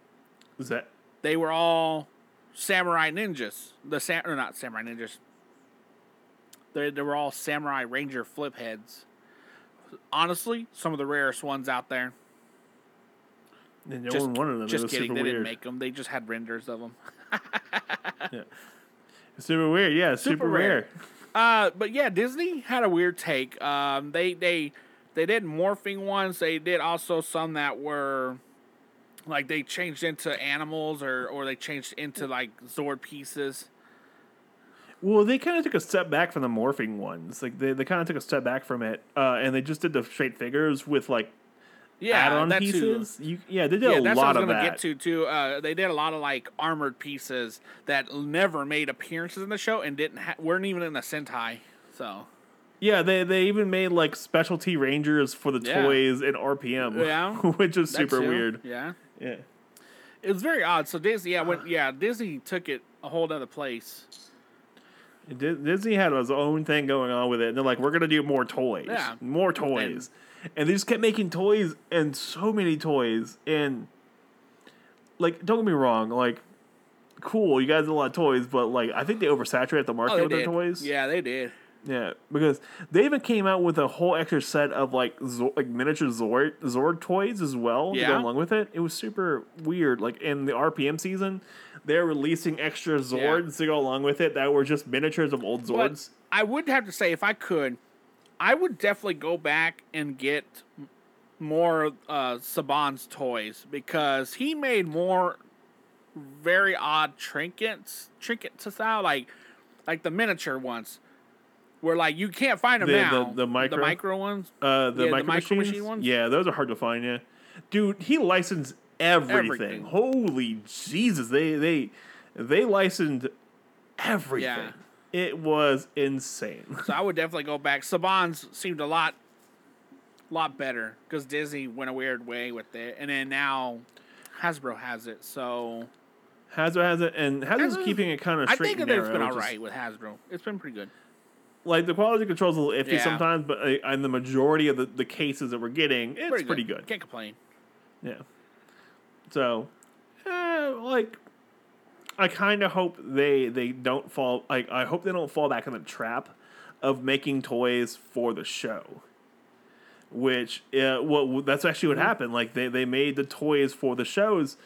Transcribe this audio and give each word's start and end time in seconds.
Is 0.57 0.69
that 0.69 0.87
they 1.21 1.37
were 1.37 1.51
all 1.51 2.07
samurai 2.53 3.11
ninjas. 3.11 3.73
The 3.87 3.99
sam 3.99 4.23
or 4.25 4.35
not 4.35 4.57
samurai 4.57 4.83
ninjas. 4.83 5.17
They 6.73 6.89
they 6.89 7.01
were 7.01 7.15
all 7.15 7.31
samurai 7.31 7.81
ranger 7.81 8.23
flip 8.25 8.57
heads. 8.57 9.05
Honestly, 10.11 10.67
some 10.73 10.91
of 10.93 10.97
the 10.97 11.05
rarest 11.05 11.43
ones 11.43 11.67
out 11.69 11.89
there. 11.89 12.13
and 13.89 14.03
no 14.03 14.09
just 14.09 14.25
one 14.27 14.33
wanted 14.35 14.57
them? 14.59 14.67
just 14.67 14.83
it 14.83 14.85
was 14.85 14.91
kidding, 14.93 15.13
they 15.13 15.21
weird. 15.23 15.33
didn't 15.35 15.43
make 15.43 15.61
them. 15.61 15.79
They 15.79 15.91
just 15.91 16.09
had 16.09 16.27
renders 16.29 16.67
of 16.69 16.79
them. 16.79 16.95
It's 19.37 19.45
super 19.47 19.69
weird. 19.69 19.93
Yeah, 19.93 20.15
super, 20.15 20.31
Super 20.35 20.49
rare. 20.49 20.69
rare. 20.69 20.87
Uh, 21.33 21.69
but 21.77 21.91
yeah, 21.91 22.09
Disney 22.09 22.59
had 22.59 22.83
a 22.83 22.89
weird 22.89 23.17
take. 23.17 23.61
Um, 23.63 24.11
they 24.11 24.33
they 24.33 24.73
they 25.13 25.25
did 25.25 25.43
morphing 25.45 25.99
ones. 26.05 26.39
They 26.39 26.59
did 26.59 26.81
also 26.81 27.21
some 27.21 27.53
that 27.53 27.79
were 27.79 28.37
like 29.25 29.47
they 29.47 29.63
changed 29.63 30.03
into 30.03 30.37
animals 30.41 31.01
or 31.01 31.27
or 31.27 31.45
they 31.45 31.55
changed 31.55 31.93
into 31.93 32.27
like 32.27 32.49
Zord 32.67 33.01
pieces. 33.01 33.69
Well, 35.01 35.23
they 35.23 35.37
kind 35.37 35.57
of 35.57 35.63
took 35.63 35.75
a 35.75 35.79
step 35.79 36.09
back 36.09 36.31
from 36.33 36.41
the 36.41 36.49
morphing 36.49 36.97
ones. 36.97 37.41
Like 37.41 37.57
they, 37.57 37.73
they 37.73 37.85
kind 37.85 38.01
of 38.01 38.07
took 38.07 38.17
a 38.17 38.21
step 38.21 38.43
back 38.43 38.65
from 38.65 38.81
it, 38.81 39.01
uh, 39.15 39.39
and 39.41 39.55
they 39.55 39.61
just 39.61 39.81
did 39.81 39.93
the 39.93 40.03
straight 40.03 40.37
figures 40.37 40.85
with 40.85 41.07
like 41.07 41.31
Yeah, 42.01 42.17
add-on 42.17 42.49
that 42.49 42.59
too. 42.59 42.65
pieces. 42.71 43.17
You, 43.21 43.37
yeah, 43.47 43.67
they 43.67 43.77
did 43.77 43.83
Yeah, 43.91 43.97
a 43.99 44.01
that's 44.01 44.17
lot 44.17 44.27
what 44.35 44.37
I 44.37 44.41
of 44.41 44.47
was 44.47 44.53
gonna 44.53 44.63
that. 44.65 44.71
get 44.71 44.79
to 44.79 44.95
too. 44.95 45.25
Uh, 45.25 45.61
they 45.61 45.73
did 45.73 45.89
a 45.89 45.93
lot 45.93 46.13
of 46.13 46.19
like 46.19 46.49
armored 46.59 46.99
pieces 46.99 47.61
that 47.85 48.13
never 48.13 48.65
made 48.65 48.89
appearances 48.89 49.41
in 49.41 49.49
the 49.49 49.57
show 49.57 49.81
and 49.81 49.95
didn't 49.95 50.17
ha- 50.17 50.35
weren't 50.37 50.65
even 50.65 50.83
in 50.83 50.91
the 50.93 50.99
Sentai. 51.01 51.59
So 51.97 52.27
Yeah, 52.81 53.01
they 53.01 53.23
they 53.23 53.43
even 53.43 53.69
made 53.69 53.89
like 53.93 54.17
specialty 54.17 54.75
rangers 54.75 55.33
for 55.33 55.51
the 55.53 55.59
Yeah. 55.65 55.81
toys 55.83 56.21
in 56.21 56.33
RPM. 56.35 56.97
Yeah. 57.05 57.35
which 57.53 57.77
is 57.77 57.89
super 57.91 58.19
too. 58.19 58.27
weird. 58.27 58.59
Yeah, 58.65 58.93
Yeah. 59.21 59.35
it 60.21 60.33
was 60.33 60.41
very 60.41 60.61
odd. 60.63 60.89
So 60.89 60.99
Disney, 60.99 61.31
yeah, 61.31 61.41
when, 61.43 61.61
yeah, 61.67 61.89
Disney 61.91 62.39
took 62.39 62.67
it 62.67 62.81
a 63.01 63.07
whole 63.07 63.31
other 63.31 63.45
place. 63.45 64.05
Di- 65.37 65.55
Disney 65.55 65.95
had 65.95 66.11
his 66.11 66.31
own 66.31 66.65
thing 66.65 66.87
going 66.87 67.11
on 67.11 67.29
with 67.29 67.41
it. 67.41 67.49
And 67.49 67.57
they're 67.57 67.63
like, 67.63 67.79
we're 67.79 67.91
gonna 67.91 68.07
do 68.07 68.23
more 68.23 68.45
toys, 68.45 68.87
Yeah. 68.89 69.15
more 69.21 69.53
toys, 69.53 70.09
and 70.55 70.67
they 70.69 70.73
just 70.73 70.87
kept 70.87 71.01
making 71.01 71.29
toys 71.29 71.75
and 71.91 72.15
so 72.15 72.51
many 72.53 72.77
toys. 72.77 73.37
And 73.47 73.87
like, 75.17 75.45
don't 75.45 75.59
get 75.59 75.65
me 75.65 75.73
wrong, 75.73 76.09
like, 76.09 76.41
cool, 77.21 77.59
you 77.59 77.67
guys 77.67 77.83
did 77.83 77.89
a 77.89 77.93
lot 77.93 78.05
of 78.07 78.13
toys, 78.13 78.47
but 78.47 78.67
like, 78.67 78.91
I 78.95 79.03
think 79.03 79.19
they 79.19 79.27
oversaturated 79.27 79.85
the 79.85 79.93
market 79.93 80.15
Oh, 80.15 80.21
with 80.23 80.31
their 80.31 80.45
toys. 80.45 80.85
Yeah, 80.85 81.07
they 81.07 81.21
did. 81.21 81.51
Yeah, 81.85 82.13
because 82.31 82.59
they 82.91 83.05
even 83.05 83.21
came 83.21 83.47
out 83.47 83.63
with 83.63 83.77
a 83.77 83.87
whole 83.87 84.15
extra 84.15 84.41
set 84.41 84.71
of 84.71 84.93
like 84.93 85.15
Zor- 85.25 85.53
like 85.55 85.67
miniature 85.67 86.09
Zord 86.09 86.59
Zord 86.61 86.99
toys 86.99 87.41
as 87.41 87.55
well 87.55 87.93
to 87.93 87.99
go 88.07 88.17
along 88.19 88.35
with 88.35 88.51
it. 88.51 88.69
It 88.73 88.81
was 88.81 88.93
super 88.93 89.43
weird. 89.63 90.01
Like 90.01 90.21
in 90.21 90.45
the 90.45 90.51
RPM 90.51 90.99
season, 90.99 91.41
they're 91.85 92.05
releasing 92.05 92.59
extra 92.59 92.99
Zords 92.99 93.57
to 93.57 93.65
go 93.65 93.77
along 93.77 94.03
with 94.03 94.19
it 94.19 94.33
that 94.33 94.51
were 94.53 94.63
just 94.63 94.87
miniatures 94.87 95.31
of 95.31 95.43
old 95.43 95.67
But 95.67 95.93
Zords. 95.93 96.09
I 96.31 96.43
would 96.43 96.67
have 96.67 96.85
to 96.85 96.91
say, 96.91 97.11
if 97.11 97.23
I 97.23 97.33
could, 97.33 97.77
I 98.39 98.53
would 98.53 98.77
definitely 98.77 99.15
go 99.15 99.37
back 99.37 99.83
and 99.93 100.17
get 100.17 100.63
more 101.39 101.93
uh, 102.07 102.35
Saban's 102.35 103.07
toys 103.07 103.65
because 103.71 104.35
he 104.35 104.53
made 104.53 104.85
more 104.85 105.37
very 106.15 106.75
odd 106.75 107.17
trinkets, 107.17 108.09
trinkets 108.19 108.71
style, 108.73 109.03
like 109.03 109.29
like 109.87 110.03
the 110.03 110.11
miniature 110.11 110.57
ones, 110.57 110.99
where 111.81 111.95
like 111.95 112.17
you 112.17 112.29
can't 112.29 112.59
find 112.59 112.81
them 112.81 112.87
The- 112.89 112.93
the- 112.95 113.01
now. 113.01 113.31
the 113.35 113.47
micro? 113.47 113.77
micro 113.79 114.17
ones. 114.17 114.51
Uh, 114.61 114.91
the 114.91 115.03
yeah, 115.03 115.09
the 115.09 115.11
micro, 115.23 115.27
micro 115.27 115.57
machine 115.57 115.85
ones? 115.85 116.05
Yeah, 116.05 116.27
those 116.27 116.47
are 116.47 116.51
hard 116.51 116.67
to 116.69 116.75
find. 116.75 117.03
Yeah, 117.03 117.17
dude, 117.71 118.01
he 118.03 118.17
licensed 118.17 118.75
everything. 118.99 119.37
Everything. 119.53 119.83
Holy 119.85 120.61
Jesus, 120.67 121.29
they 121.29 121.55
they 121.55 121.89
they 122.35 122.65
licensed 122.65 123.27
everything. 123.97 124.43
Yeah. 124.43 124.71
It 125.11 125.39
was 125.39 125.87
insane. 125.95 126.77
So 126.85 126.93
I 126.93 127.01
would 127.01 127.15
definitely 127.15 127.43
go 127.43 127.57
back. 127.57 127.81
Saban's 127.81 128.47
seemed 128.51 128.79
a 128.79 128.85
lot, 128.85 129.15
lot 130.29 130.55
better 130.57 130.95
because 131.07 131.25
Disney 131.25 131.67
went 131.67 131.89
a 131.89 131.93
weird 131.93 132.27
way 132.27 132.51
with 132.51 132.75
it, 132.75 132.95
and 132.99 133.09
then 133.09 133.27
now 133.29 133.79
Hasbro 134.41 134.77
has 134.77 135.07
it. 135.07 135.23
So 135.23 135.87
Hasbro 136.55 136.83
has 136.83 137.01
it, 137.01 137.13
and 137.15 137.41
Hasbro's 137.43 137.77
Hasbro- 137.77 137.85
keeping 137.85 138.09
it 138.11 138.21
kind 138.21 138.39
of 138.41 138.49
I 138.49 138.53
straight 138.55 138.67
think 138.67 138.79
and 138.81 138.89
narrow. 138.89 139.01
it's 139.01 139.09
been 139.11 139.21
all 139.23 139.37
is- 139.39 139.59
with 139.59 139.73
Hasbro. 139.73 140.17
It's 140.29 140.43
been 140.43 140.59
pretty 140.59 140.75
good. 140.75 140.89
Like 141.65 141.85
the 141.85 141.93
quality 141.93 142.25
control's 142.25 142.57
a 142.57 142.61
little 142.61 142.83
iffy 142.83 142.93
Yeah. 142.93 143.03
sometimes, 143.03 143.45
but 143.45 143.59
uh, 143.61 143.91
in 143.91 144.01
the 144.01 144.09
majority 144.09 144.67
of 144.69 144.77
the, 144.77 144.85
the 144.85 145.05
cases 145.05 145.51
that 145.51 145.59
we're 145.59 145.69
getting, 145.69 146.15
it's 146.17 146.43
pretty, 146.43 146.63
good. 146.63 146.87
Can't 146.87 147.01
complain. 147.01 147.33
Yeah. 148.01 148.13
So, 149.31 149.67
eh, 150.25 150.67
like, 150.81 151.17
I 152.17 152.27
kind 152.27 152.63
of 152.63 152.71
hope 152.71 152.97
they 152.99 153.47
they 153.49 153.69
don't 153.69 154.11
fall. 154.11 154.45
Like, 154.49 154.69
I 154.69 154.85
hope 154.85 155.03
they 155.03 155.11
don't 155.11 155.29
fall 155.29 155.49
back 155.49 155.67
in 155.67 155.73
the 155.73 155.79
trap 155.79 156.29
of 156.81 157.03
making 157.03 157.41
toys 157.41 157.95
for 157.97 158.33
the 158.33 158.43
show. 158.45 159.01
Which, 160.11 160.63
uh, 160.73 160.99
well, 161.03 161.41
that's 161.41 161.65
actually 161.65 161.89
what 161.89 161.97
happened. 161.99 162.33
Like, 162.33 162.53
they 162.53 162.67
they 162.67 162.85
made 162.85 163.15
the 163.15 163.23
toys 163.25 163.73
for 163.73 163.95
the 163.95 164.05
shows, 164.05 164.57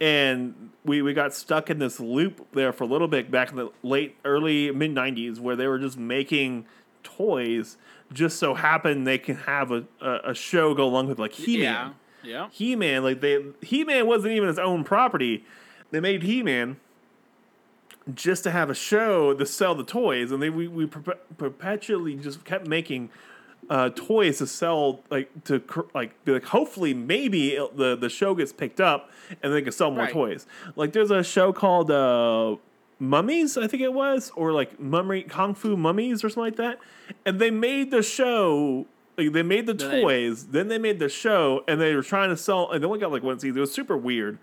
and 0.00 0.70
we 0.84 1.02
we 1.02 1.12
got 1.12 1.34
stuck 1.34 1.70
in 1.70 1.78
this 1.78 1.98
loop 2.00 2.46
there 2.52 2.72
for 2.72 2.84
a 2.84 2.86
little 2.86 3.08
bit 3.08 3.30
back 3.30 3.50
in 3.50 3.56
the 3.56 3.70
late 3.82 4.16
early 4.24 4.70
mid 4.70 4.94
'90s 4.94 5.40
where 5.40 5.56
they 5.56 5.66
were 5.66 5.78
just 5.78 5.98
making 5.98 6.66
toys. 7.02 7.76
Just 8.12 8.38
so 8.38 8.54
happen 8.54 9.04
they 9.04 9.18
can 9.18 9.36
have 9.36 9.70
a, 9.70 9.84
a, 10.00 10.30
a 10.30 10.34
show 10.34 10.72
go 10.74 10.84
along 10.84 11.08
with 11.08 11.18
like 11.18 11.32
He 11.32 11.58
Man. 11.58 11.62
Yeah. 11.62 11.90
Yeah. 12.22 12.48
He 12.50 12.74
Man, 12.74 13.02
like 13.02 13.20
they 13.20 13.44
He 13.60 13.84
Man 13.84 14.06
wasn't 14.06 14.32
even 14.32 14.48
his 14.48 14.58
own 14.58 14.84
property. 14.84 15.44
They 15.90 16.00
made 16.00 16.22
He 16.22 16.42
Man 16.42 16.78
just 18.14 18.42
to 18.44 18.50
have 18.50 18.70
a 18.70 18.74
show 18.74 19.34
to 19.34 19.44
sell 19.44 19.74
the 19.74 19.84
toys, 19.84 20.32
and 20.32 20.42
they 20.42 20.50
we, 20.50 20.68
we 20.68 20.86
perpe- 20.86 21.18
perpetually 21.36 22.14
just 22.14 22.44
kept 22.44 22.66
making 22.66 23.10
uh, 23.70 23.90
toys 23.90 24.38
to 24.38 24.46
sell, 24.46 25.00
like 25.10 25.44
to 25.44 25.60
cr- 25.60 25.82
like 25.94 26.24
be 26.24 26.32
like 26.32 26.44
hopefully 26.46 26.94
maybe 26.94 27.50
it- 27.54 27.76
the 27.76 27.96
the 27.96 28.08
show 28.08 28.34
gets 28.34 28.52
picked 28.52 28.80
up 28.80 29.10
and 29.42 29.52
they 29.52 29.60
can 29.62 29.72
sell 29.72 29.90
more 29.90 30.04
Right. 30.04 30.12
toys. 30.12 30.46
Like 30.76 30.92
there's 30.92 31.10
a 31.10 31.22
show 31.22 31.52
called 31.52 31.90
uh, 31.90 32.56
Mummies, 32.98 33.56
I 33.56 33.66
think 33.68 33.82
it 33.82 33.92
was, 33.92 34.32
or 34.34 34.52
like 34.52 34.80
Mummy 34.80 35.22
Kung 35.22 35.54
Fu 35.54 35.76
Mummies 35.76 36.24
or 36.24 36.28
something 36.30 36.42
like 36.44 36.56
that, 36.56 36.78
and 37.24 37.38
they 37.38 37.50
made 37.50 37.90
the 37.90 38.02
show. 38.02 38.86
Like 39.16 39.32
they 39.32 39.42
made 39.42 39.66
the 39.66 39.74
Then 39.74 39.90
they- 39.90 40.00
toys, 40.02 40.46
then 40.46 40.68
they 40.68 40.78
made 40.78 40.98
the 40.98 41.08
show, 41.08 41.62
and 41.68 41.80
they 41.80 41.94
were 41.94 42.02
trying 42.02 42.30
to 42.30 42.36
sell. 42.36 42.70
And 42.70 42.82
they 42.82 42.86
only 42.86 43.00
got 43.00 43.12
like 43.12 43.22
one 43.22 43.38
season. 43.38 43.56
It 43.58 43.60
was 43.60 43.72
super 43.72 43.96
weird. 43.96 44.38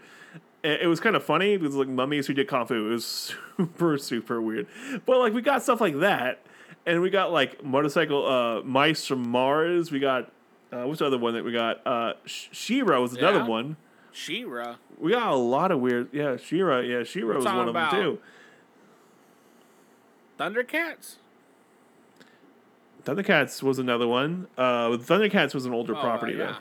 It 0.64 0.82
it 0.84 0.88
was 0.88 1.00
kind 1.00 1.16
of 1.16 1.24
funny 1.24 1.58
because 1.58 1.76
like 1.76 1.88
mummies 1.88 2.28
who 2.28 2.34
did 2.34 2.48
kung 2.48 2.66
fu. 2.66 2.88
It 2.88 2.90
was 2.92 3.34
super 3.58 3.98
super 3.98 4.42
weird. 4.42 4.68
But 5.06 5.20
like 5.20 5.34
we 5.34 5.42
got 5.42 5.64
stuff 5.64 5.82
like 5.82 6.00
that, 6.00 6.40
and 6.86 7.02
we 7.02 7.10
got 7.10 7.32
like 7.32 7.64
motorcycle 7.64 8.26
uh, 8.28 8.62
mice 8.64 9.06
from 9.08 9.28
Mars. 9.30 9.92
We 9.92 10.00
got 10.00 10.32
uh, 10.72 10.84
what's 10.84 11.00
the 11.00 11.06
other 11.06 11.18
one 11.18 11.34
that 11.36 11.44
we 11.46 11.52
got? 11.52 11.86
Uh, 11.86 12.14
She-Ra 12.26 13.00
was 13.00 13.14
another 13.14 13.40
Yeah. 13.40 13.48
one. 13.48 13.78
She-Ra. 14.12 14.76
We 14.98 15.12
got 15.12 15.32
a 15.32 15.36
lot 15.36 15.72
of 15.72 15.80
weird. 15.80 16.10
Yeah, 16.14 16.38
She-Ra. 16.38 16.80
Yeah, 16.80 17.04
She-Ra 17.04 17.36
was 17.36 17.46
one 17.46 17.68
of 17.68 17.74
them 17.74 17.90
too. 17.92 18.20
Thundercats. 20.40 21.16
Thundercats 23.04 23.62
was 23.62 23.78
another 23.80 24.08
one. 24.08 24.48
Uh, 24.58 24.90
Thundercats 24.98 25.54
was 25.54 25.66
an 25.66 25.74
older 25.74 25.96
Oh, 25.96 26.00
property 26.02 26.34
uh, 26.36 26.38
though. 26.38 26.44
yeah. 26.46 26.56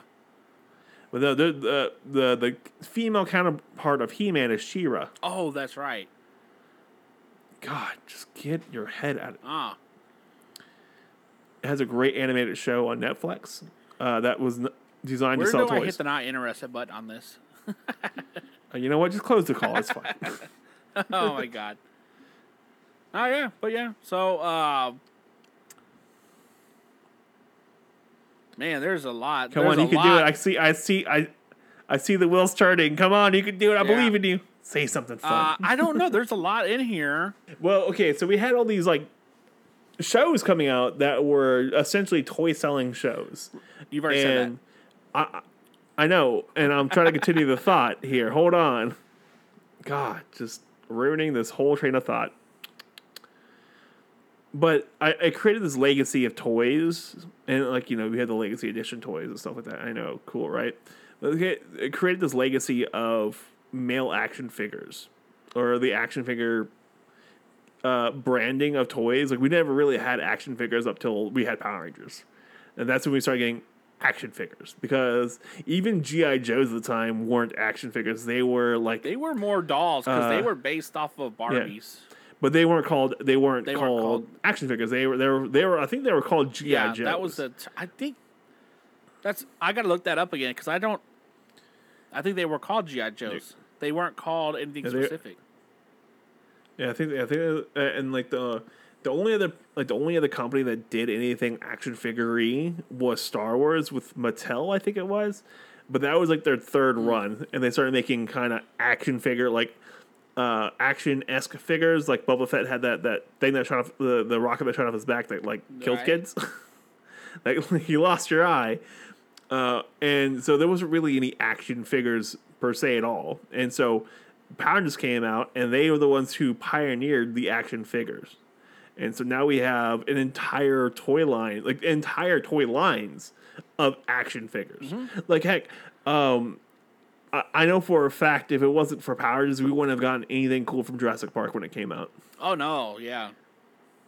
But 1.11 1.21
the 1.21 1.35
the 1.35 1.51
the 1.53 1.93
the, 2.05 2.55
the 2.79 2.85
female 2.85 3.25
counterpart 3.25 4.01
of 4.01 4.11
He 4.11 4.31
Man 4.31 4.51
is 4.51 4.61
She-Ra. 4.61 5.07
Oh, 5.23 5.51
that's 5.51 5.75
right. 5.77 6.07
God, 7.61 7.93
just 8.05 8.31
get 8.35 8.61
your 8.71 8.85
head 8.87 9.17
out. 9.17 9.29
of 9.29 9.37
Ah, 9.43 9.73
It 9.73 9.77
has 11.67 11.79
a 11.81 11.85
great 11.85 12.15
animated 12.15 12.57
show 12.57 12.87
on 12.89 12.99
Netflix 12.99 13.63
uh, 13.99 14.19
that 14.21 14.39
was 14.39 14.59
n- 14.59 14.69
designed 15.03 15.39
where 15.39 15.47
to 15.51 15.51
do 15.51 15.57
sell 15.65 15.71
I 15.71 15.79
toys. 15.79 15.85
hit 15.87 15.97
the 15.97 16.03
not 16.03 16.23
interested 16.25 16.71
button 16.73 16.93
on 16.93 17.07
this? 17.07 17.37
Uh, 18.73 18.77
you 18.77 18.89
know 18.89 18.97
what? 18.97 19.11
Just 19.11 19.23
close 19.23 19.45
the 19.45 19.53
call. 19.53 19.77
It's 19.77 19.89
fine. 19.91 20.13
oh 21.13 21.33
my 21.35 21.45
god. 21.45 21.77
Oh 23.13 23.25
yeah, 23.25 23.51
but 23.61 23.71
yeah. 23.71 23.93
So, 24.01 24.39
uh, 24.39 24.91
man, 28.57 28.81
there's 28.81 29.05
a 29.05 29.11
lot. 29.11 29.51
Come 29.51 29.63
There's 29.63 29.77
on, 29.77 29.79
a 29.79 29.83
you 29.83 29.87
can 29.89 29.97
lot. 29.97 30.03
do 30.03 30.17
it. 30.17 30.23
I 30.23 30.31
see. 30.33 30.57
I 30.57 30.71
see. 30.73 31.05
I 31.07 31.27
I 31.87 31.97
see 31.97 32.15
the 32.15 32.27
wheels 32.27 32.53
turning. 32.53 32.95
Come 32.95 33.13
on, 33.13 33.33
you 33.33 33.43
can 33.43 33.57
do 33.57 33.71
it. 33.71 33.75
I 33.75 33.83
Yeah. 33.83 33.95
believe 33.95 34.15
in 34.15 34.23
you. 34.23 34.39
Say 34.61 34.87
something 34.87 35.19
fun. 35.19 35.31
Uh, 35.31 35.55
I 35.63 35.75
don't 35.75 35.97
know. 35.97 36.09
There's 36.09 36.31
a 36.31 36.35
lot 36.35 36.67
in 36.67 36.81
here. 36.81 37.33
Well, 37.61 37.83
okay, 37.83 38.11
so 38.13 38.25
we 38.27 38.37
had 38.37 38.53
all 38.55 38.65
these 38.65 38.85
like 38.87 39.07
shows 39.99 40.43
coming 40.43 40.67
out 40.67 40.99
that 40.99 41.23
were 41.23 41.69
essentially 41.75 42.23
toy 42.23 42.53
selling 42.53 42.93
shows. 42.93 43.51
You've 43.89 44.03
already 44.03 44.21
said 44.21 44.37
and 44.37 44.59
I 45.13 45.41
I 45.97 46.07
know, 46.07 46.45
and 46.55 46.73
I'm 46.73 46.89
trying 46.89 47.05
to 47.05 47.11
continue 47.11 47.45
the 47.45 47.57
thought 47.57 48.03
here. 48.03 48.31
Hold 48.31 48.53
on. 48.53 48.95
God, 49.83 50.21
just 50.37 50.61
ruining 50.89 51.33
this 51.33 51.51
whole 51.51 51.77
train 51.77 51.95
of 51.95 52.03
thought. 52.03 52.33
But 54.53 54.89
I, 54.99 55.15
I 55.25 55.29
created 55.29 55.63
this 55.63 55.77
legacy 55.77 56.25
of 56.25 56.35
toys, 56.35 57.25
and 57.47 57.69
like 57.69 57.89
you 57.89 57.97
know, 57.97 58.09
we 58.09 58.19
had 58.19 58.27
the 58.27 58.33
legacy 58.33 58.69
edition 58.69 59.01
toys 59.01 59.27
and 59.27 59.39
stuff 59.39 59.55
like 59.55 59.65
that. 59.65 59.81
I 59.81 59.93
know, 59.93 60.19
cool, 60.25 60.49
right? 60.49 60.77
But 61.21 61.33
okay, 61.33 61.57
it 61.79 61.93
created 61.93 62.19
this 62.19 62.33
legacy 62.33 62.85
of 62.87 63.49
male 63.71 64.11
action 64.11 64.49
figures, 64.49 65.09
or 65.55 65.77
the 65.79 65.93
action 65.93 66.23
figure 66.23 66.67
uh, 67.85 68.11
branding 68.11 68.75
of 68.75 68.87
toys. 68.87 69.31
Like 69.31 69.39
we 69.39 69.49
never 69.49 69.73
really 69.73 69.97
had 69.97 70.19
action 70.19 70.55
figures 70.55 70.87
up 70.87 70.99
till 70.99 71.29
we 71.29 71.45
had 71.45 71.59
Power 71.59 71.83
Rangers, 71.83 72.23
and 72.77 72.89
that's 72.89 73.05
when 73.05 73.13
we 73.13 73.21
started 73.21 73.39
getting 73.39 73.61
action 74.01 74.29
figures 74.31 74.75
because 74.81 75.39
even 75.65 76.03
GI 76.03 76.39
Joes 76.39 76.67
at 76.73 76.81
the 76.81 76.87
time 76.87 77.27
weren't 77.27 77.53
action 77.57 77.91
figures. 77.91 78.25
They 78.25 78.41
were 78.43 78.77
like. 78.77 79.03
They 79.03 79.15
were 79.15 79.33
more 79.33 79.61
dolls 79.61 80.05
because 80.05 80.29
they 80.29 80.39
Uh, 80.39 80.43
were 80.43 80.55
based 80.55 80.97
off 80.97 81.17
of 81.19 81.37
Barbies. 81.37 81.99
but 82.41 82.51
they 82.53 82.65
weren't 82.65 82.85
called. 82.85 83.15
They 83.21 83.37
weren't, 83.37 83.65
They 83.65 83.75
weren't 83.75 83.87
called, 83.87 84.01
called- 84.01 84.27
action 84.43 84.67
figures. 84.67 84.89
They 84.89 85.07
were. 85.07 85.17
They 85.17 85.27
were. 85.27 85.47
They 85.47 85.65
were. 85.65 85.79
I 85.79 85.85
think 85.85 86.03
they 86.03 86.11
were 86.13 86.21
called 86.21 86.53
GI 86.53 86.69
Yeah, 86.69 86.91
Joes. 86.93 87.05
that 87.05 87.21
was 87.21 87.35
the. 87.37 87.49
T- 87.49 87.67
I 87.77 87.85
think 87.85 88.15
that's. 89.21 89.45
I 89.61 89.73
gotta 89.73 89.87
look 89.87 90.03
that 90.05 90.17
up 90.17 90.33
again 90.33 90.51
because 90.51 90.67
I 90.67 90.77
don't. 90.77 91.01
I 92.11 92.21
think 92.21 92.35
they 92.35 92.45
were 92.45 92.59
called 92.59 92.87
GI 92.87 93.11
Joes. 93.11 93.55
They 93.79 93.91
weren't 93.91 94.15
called 94.15 94.55
anything 94.55 94.85
Yeah, 94.85 94.91
they- 94.91 95.01
specific. 95.05 95.37
Yeah, 96.77 96.89
I 96.89 96.93
think 96.93 97.13
I 97.13 97.25
think 97.25 97.67
uh, 97.75 97.79
and 97.79 98.11
like 98.11 98.29
the 98.29 98.63
the 99.03 99.09
only 99.11 99.33
other 99.33 99.53
like 99.75 99.87
the 99.87 99.95
only 99.95 100.17
other 100.17 100.27
company 100.27 100.63
that 100.63 100.89
did 100.89 101.09
anything 101.09 101.57
action 101.61 101.95
figure 101.95 102.35
was 102.89 103.21
Star 103.21 103.57
Wars 103.57 103.91
with 103.91 104.17
Mattel, 104.17 104.75
I 104.75 104.79
think 104.79 104.97
it 104.97 105.07
was. 105.07 105.43
But 105.89 106.01
that 106.01 106.19
was 106.19 106.29
like 106.29 106.43
their 106.43 106.57
third 106.57 106.95
Hmm. 106.95 107.05
run, 107.05 107.45
and 107.53 107.61
they 107.63 107.69
started 107.69 107.93
making 107.93 108.27
kind 108.27 108.51
of 108.53 108.61
action 108.79 109.19
figure 109.19 109.49
like 109.49 109.75
uh, 110.35 110.71
action 110.79 111.23
esque 111.29 111.55
figures. 111.57 112.09
Like 112.09 112.25
Boba 112.25 112.49
Fett 112.49 112.65
had 112.67 112.81
that 112.81 113.03
that 113.03 113.25
thing 113.39 113.53
that 113.53 113.67
shot 113.67 113.79
off 113.79 113.91
the 113.99 114.23
the 114.23 114.39
rocket 114.41 114.63
that 114.65 114.75
shot 114.75 114.87
off 114.87 114.93
his 114.93 115.05
back 115.05 115.27
that 115.27 115.45
like 115.45 115.61
Right. 115.85 116.03
kids. 116.05 116.35
like 117.45 117.59
you 117.87 118.01
lost 118.01 118.31
your 118.31 118.45
eye, 118.45 118.79
uh, 119.49 119.83
and 120.01 120.43
so 120.43 120.57
there 120.57 120.67
wasn't 120.67 120.91
really 120.91 121.15
any 121.17 121.35
action 121.39 121.83
figures 121.83 122.35
per 122.59 122.73
se 122.73 122.97
at 122.97 123.03
all. 123.03 123.39
And 123.53 123.71
so 123.71 124.07
Power 124.57 124.75
Rangers 124.75 124.97
came 124.97 125.23
out, 125.23 125.51
and 125.55 125.73
they 125.73 125.89
were 125.89 125.97
the 125.97 126.07
ones 126.09 126.35
who 126.35 126.53
pioneered 126.53 127.35
the 127.35 127.49
action 127.49 127.83
figures. 127.83 128.35
And 128.97 129.13
so 129.13 129.23
now 129.25 129.45
we 129.45 129.57
have 129.57 130.07
an 130.07 130.15
entire 130.17 130.89
toy 130.89 131.25
line, 131.25 131.63
like 131.65 131.83
entire 131.83 132.39
toy 132.39 132.65
lines 132.65 133.33
of 133.77 133.97
action 134.07 134.47
figures. 134.47 134.93
Like 135.27 135.43
heck, 135.43 135.67
um, 136.05 136.59
I, 137.33 137.43
I 137.53 137.65
know 137.65 137.81
for 137.81 138.05
a 138.05 138.11
fact 138.11 138.53
if 138.53 138.61
it 138.61 138.67
wasn't 138.69 139.03
for 139.03 139.13
Power 139.15 139.41
Rangers, 139.41 139.61
we 139.61 139.71
wouldn't 139.71 139.89
have 139.91 139.99
gotten 139.99 140.25
anything 140.29 140.65
cool 140.65 140.83
from 140.83 140.97
Jurassic 140.97 141.33
Park 141.33 141.53
when 141.53 141.63
it 141.63 141.73
came 141.73 141.91
out. 141.91 142.09
Oh 142.39 142.55
no, 142.55 142.97
yeah. 142.97 143.31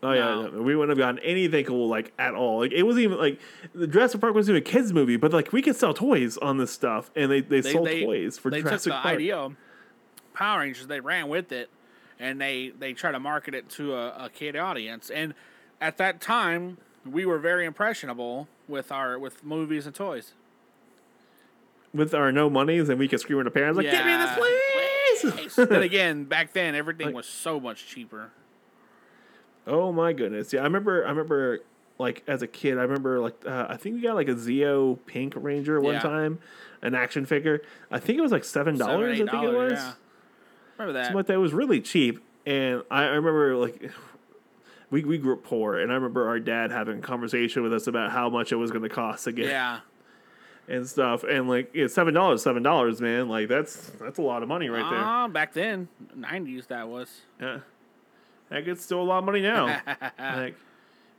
Oh 0.04 0.12
yeah, 0.14 0.48
No. 0.54 0.62
we 0.62 0.76
wouldn't 0.76 0.98
have 0.98 1.04
gotten 1.04 1.20
anything 1.20 1.66
cool 1.66 1.90
like 1.90 2.14
at 2.20 2.34
all. 2.36 2.60
Like 2.60 2.72
it 2.72 2.84
wasn't 2.84 3.04
even 3.06 3.18
like 3.18 3.42
the 3.74 3.88
Jurassic 3.88 4.22
Park 4.22 4.36
wasn't 4.36 4.56
even 4.58 4.66
a 4.68 4.72
kids 4.72 4.94
movie, 4.94 5.18
but 5.18 5.34
like 5.34 5.52
we 5.52 5.62
could 5.62 5.76
sell 5.76 5.94
toys 5.94 6.38
on 6.38 6.58
this 6.60 6.72
stuff, 6.72 7.10
and 7.16 7.30
they 7.30 7.42
they, 7.42 7.60
They, 7.62 7.74
sold 7.74 7.88
they, 7.88 8.06
toys 8.06 8.38
for 8.38 8.52
they 8.52 8.58
took 8.60 8.68
Jurassic 8.68 8.92
the 8.94 9.00
Park. 9.00 9.16
idea 9.16 9.50
Power 10.38 10.60
Rangers, 10.60 10.86
they 10.88 11.00
ran 11.00 11.28
with 11.30 11.52
it, 11.52 11.70
and 12.20 12.40
they 12.40 12.70
they 12.78 12.94
try 12.94 13.12
to 13.12 13.20
market 13.20 13.56
it 13.56 13.70
to 13.72 13.96
a, 13.96 14.26
a 14.26 14.30
kid 14.30 14.56
audience. 14.56 15.10
And 15.10 15.34
at 15.82 15.98
that 15.98 16.22
time, 16.22 16.78
we 17.06 17.26
were 17.26 17.40
very 17.40 17.66
impressionable 17.66 18.48
with 18.68 18.92
our 18.92 19.18
with 19.18 19.44
movies 19.44 19.86
and 19.88 19.96
toys. 19.96 20.34
with 21.94 22.14
our 22.14 22.32
no 22.32 22.50
monies, 22.50 22.90
and 22.90 23.00
we 23.00 23.08
could 23.08 23.20
scream 23.20 23.40
at 23.40 23.46
our 23.48 23.52
parents 23.52 23.78
like, 23.78 23.90
"Give 23.90 24.06
me 24.06 24.16
this, 24.16 24.36
please!" 24.36 25.56
then 25.68 25.82
again, 25.92 26.26
back 26.26 26.54
then 26.54 26.76
everything 26.76 27.08
Like- 27.08 27.16
was 27.16 27.26
so 27.28 27.60
much 27.60 27.88
cheaper. 27.88 28.30
Oh 29.66 29.92
my 29.92 30.14
goodness! 30.14 30.54
Yeah, 30.54 30.62
I 30.62 30.64
remember. 30.64 31.04
I 31.06 31.10
remember, 31.10 31.60
like 31.98 32.24
as 32.28 32.42
a 32.42 32.48
kid, 32.48 32.78
I 32.78 32.84
remember 32.84 33.20
like 33.20 33.36
uh, 33.46 33.66
I 33.70 33.76
think 33.78 33.96
we 33.96 34.02
got 34.02 34.16
like 34.16 34.30
a 34.30 34.36
Zeo 34.36 34.98
Pink 35.08 35.34
Ranger 35.36 35.82
one 35.82 35.96
Yeah. 35.96 36.00
time, 36.02 36.40
an 36.84 36.94
action 36.96 37.26
figure. 37.26 37.62
I 37.92 38.00
think 38.00 38.18
it 38.20 38.22
was 38.22 38.32
like 38.32 38.44
seven 38.46 38.78
Seven, 38.78 38.94
dollars. 38.94 39.14
I 39.20 39.26
think 39.26 39.34
it 39.44 39.54
was. 39.54 39.72
yeah. 39.74 39.94
Remember 40.78 40.94
that? 40.94 41.06
Something 41.06 41.18
like 41.18 41.26
that. 41.28 41.34
It 41.34 41.38
was 41.38 41.54
really 41.54 41.82
cheap, 41.82 42.24
and 42.46 42.84
I, 42.92 43.04
I 43.04 43.08
remember 43.08 43.56
like 43.56 43.92
we 44.90 45.04
we 45.04 45.18
grew 45.18 45.34
up 45.34 45.44
poor, 45.44 45.78
and 45.78 45.92
I 45.92 45.96
remember 45.96 46.28
our 46.28 46.40
dad 46.40 46.72
having 46.72 47.00
a 47.00 47.02
conversation 47.02 47.64
with 47.64 47.74
us 47.74 47.88
about 47.88 48.12
how 48.12 48.30
much 48.30 48.52
it 48.52 48.56
was 48.56 48.72
going 48.72 48.84
to 48.84 48.90
cost 48.90 49.26
to 49.26 49.32
get 49.32 49.48
Yeah. 49.48 49.80
and 50.70 50.88
stuff, 50.88 51.24
and 51.24 51.48
like 51.48 51.72
yeah, 51.74 51.88
seven 51.88 52.14
dollars, 52.14 52.44
seven 52.44 52.62
dollars, 52.64 53.00
man, 53.02 53.30
like 53.30 53.48
that's 53.48 53.92
that's 54.02 54.18
a 54.18 54.22
lot 54.22 54.44
of 54.44 54.50
money 54.50 54.70
right 54.70 54.90
there. 54.90 55.00
Ah, 55.00 55.28
back 55.28 55.54
then, 55.54 55.88
nineties 56.16 56.68
that 56.68 56.88
was. 56.90 57.22
Yeah. 57.40 57.60
that 58.50 58.66
gets 58.66 58.84
still 58.84 59.02
a 59.02 59.04
lot 59.04 59.20
of 59.20 59.24
money 59.26 59.42
now. 59.42 59.82
like, 60.20 60.56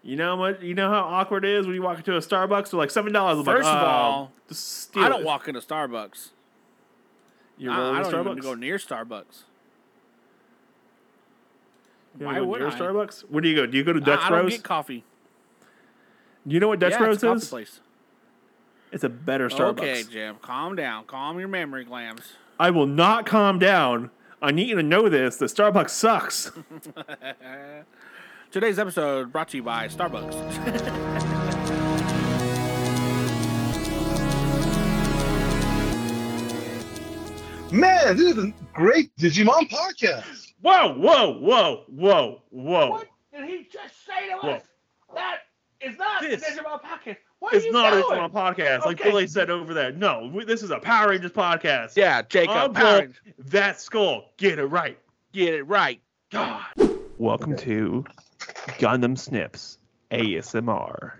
you 0.02 0.16
know 0.16 0.36
what? 0.36 0.62
You 0.62 0.74
know 0.74 0.88
how 0.90 1.00
awkward 1.00 1.44
it 1.46 1.50
is 1.52 1.66
when 1.66 1.74
you 1.74 1.82
walk 1.82 1.98
into 1.98 2.14
a 2.14 2.20
Starbucks 2.20 2.68
for 2.68 2.76
like 2.76 2.90
seven 2.90 3.12
dollars. 3.12 3.44
First 3.44 3.66
of 3.68 3.82
all, 3.82 4.32
I 4.96 5.08
don't 5.08 5.20
it. 5.22 5.26
walk 5.26 5.48
into 5.48 5.60
Starbucks. 5.60 6.30
You're 7.56 7.72
I, 7.72 8.00
I 8.00 8.02
don't 8.02 8.12
Starbucks. 8.12 8.30
even 8.32 8.38
go 8.42 8.54
near 8.54 8.76
Starbucks. 8.76 9.42
You 12.18 12.26
Why 12.26 12.34
don't 12.34 12.44
go 12.44 12.48
would 12.50 12.60
near 12.60 12.68
I? 12.68 12.78
Starbucks? 12.78 13.20
Where 13.28 13.40
do 13.40 13.48
you 13.48 13.54
go? 13.56 13.66
Do 13.66 13.76
you 13.76 13.84
go 13.84 13.92
to 13.92 14.00
Dutch 14.00 14.20
I, 14.20 14.26
I 14.26 14.30
don't 14.30 14.40
Bros? 14.42 14.52
get 14.52 14.62
coffee. 14.64 15.04
you 16.46 16.58
know 16.60 16.68
what 16.68 16.78
Dutch 16.80 16.92
yeah, 16.92 16.98
Bros 16.98 17.14
it's 17.16 17.22
a 17.22 17.26
coffee 17.26 17.38
is? 17.42 17.48
place. 17.48 17.80
It's 18.90 19.04
a 19.04 19.08
better 19.08 19.48
Starbucks. 19.48 19.78
Okay, 19.80 20.02
Jim, 20.10 20.36
calm 20.40 20.74
down. 20.74 21.04
Calm 21.04 21.38
your 21.38 21.48
memory 21.48 21.84
glands. 21.84 22.32
I 22.58 22.70
will 22.70 22.86
not 22.86 23.26
calm 23.26 23.58
down. 23.58 24.10
I 24.40 24.50
need 24.50 24.68
you 24.68 24.76
to 24.76 24.82
know 24.82 25.08
this. 25.08 25.36
The 25.36 25.46
Starbucks 25.46 25.90
sucks. 25.90 26.50
Today's 28.50 28.78
episode 28.78 29.30
brought 29.30 29.48
to 29.48 29.58
you 29.58 29.62
by 29.62 29.88
Starbucks. 29.88 31.38
Man, 37.70 38.16
this 38.16 38.36
is 38.36 38.38
a 38.44 38.52
great 38.72 39.14
Digimon 39.16 39.68
podcast. 39.68 40.47
Whoa, 40.60 40.94
whoa, 40.94 41.38
whoa, 41.38 41.84
whoa, 41.88 42.42
whoa. 42.50 42.90
What 42.90 43.08
did 43.34 43.48
he 43.48 43.68
just 43.70 44.06
say 44.06 44.28
to 44.30 44.36
Whoa. 44.36 44.58
That 45.14 45.38
is 45.80 45.96
not 45.98 46.22
This- 46.22 46.44
Digimon 46.44 46.80
podcast. 46.82 47.16
What 47.40 47.54
It's 47.54 47.70
not 47.70 47.92
a 47.92 47.96
Digimon 48.02 48.32
podcast, 48.32 48.84
like 48.84 49.00
Okay. 49.00 49.10
Billy 49.10 49.26
said 49.28 49.48
over 49.48 49.72
there. 49.72 49.92
No, 49.92 50.28
we, 50.34 50.44
this 50.44 50.62
is 50.62 50.70
a 50.70 50.78
Power 50.80 51.10
Rangers 51.10 51.30
podcast. 51.30 51.96
Yeah, 51.96 52.22
Jacob. 52.22 52.56
I'm 52.56 52.72
Power 52.72 53.02
Paul. 53.02 53.12
That 53.38 53.80
skull. 53.80 54.32
Get 54.38 54.58
it 54.58 54.66
right. 54.66 54.98
Get 55.32 55.54
it 55.54 55.62
right. 55.62 56.00
God. 56.30 56.64
Welcome 57.18 57.56
to 57.58 58.04
Gundam 58.78 59.16
Snips 59.16 59.78
ASMR. 60.10 61.12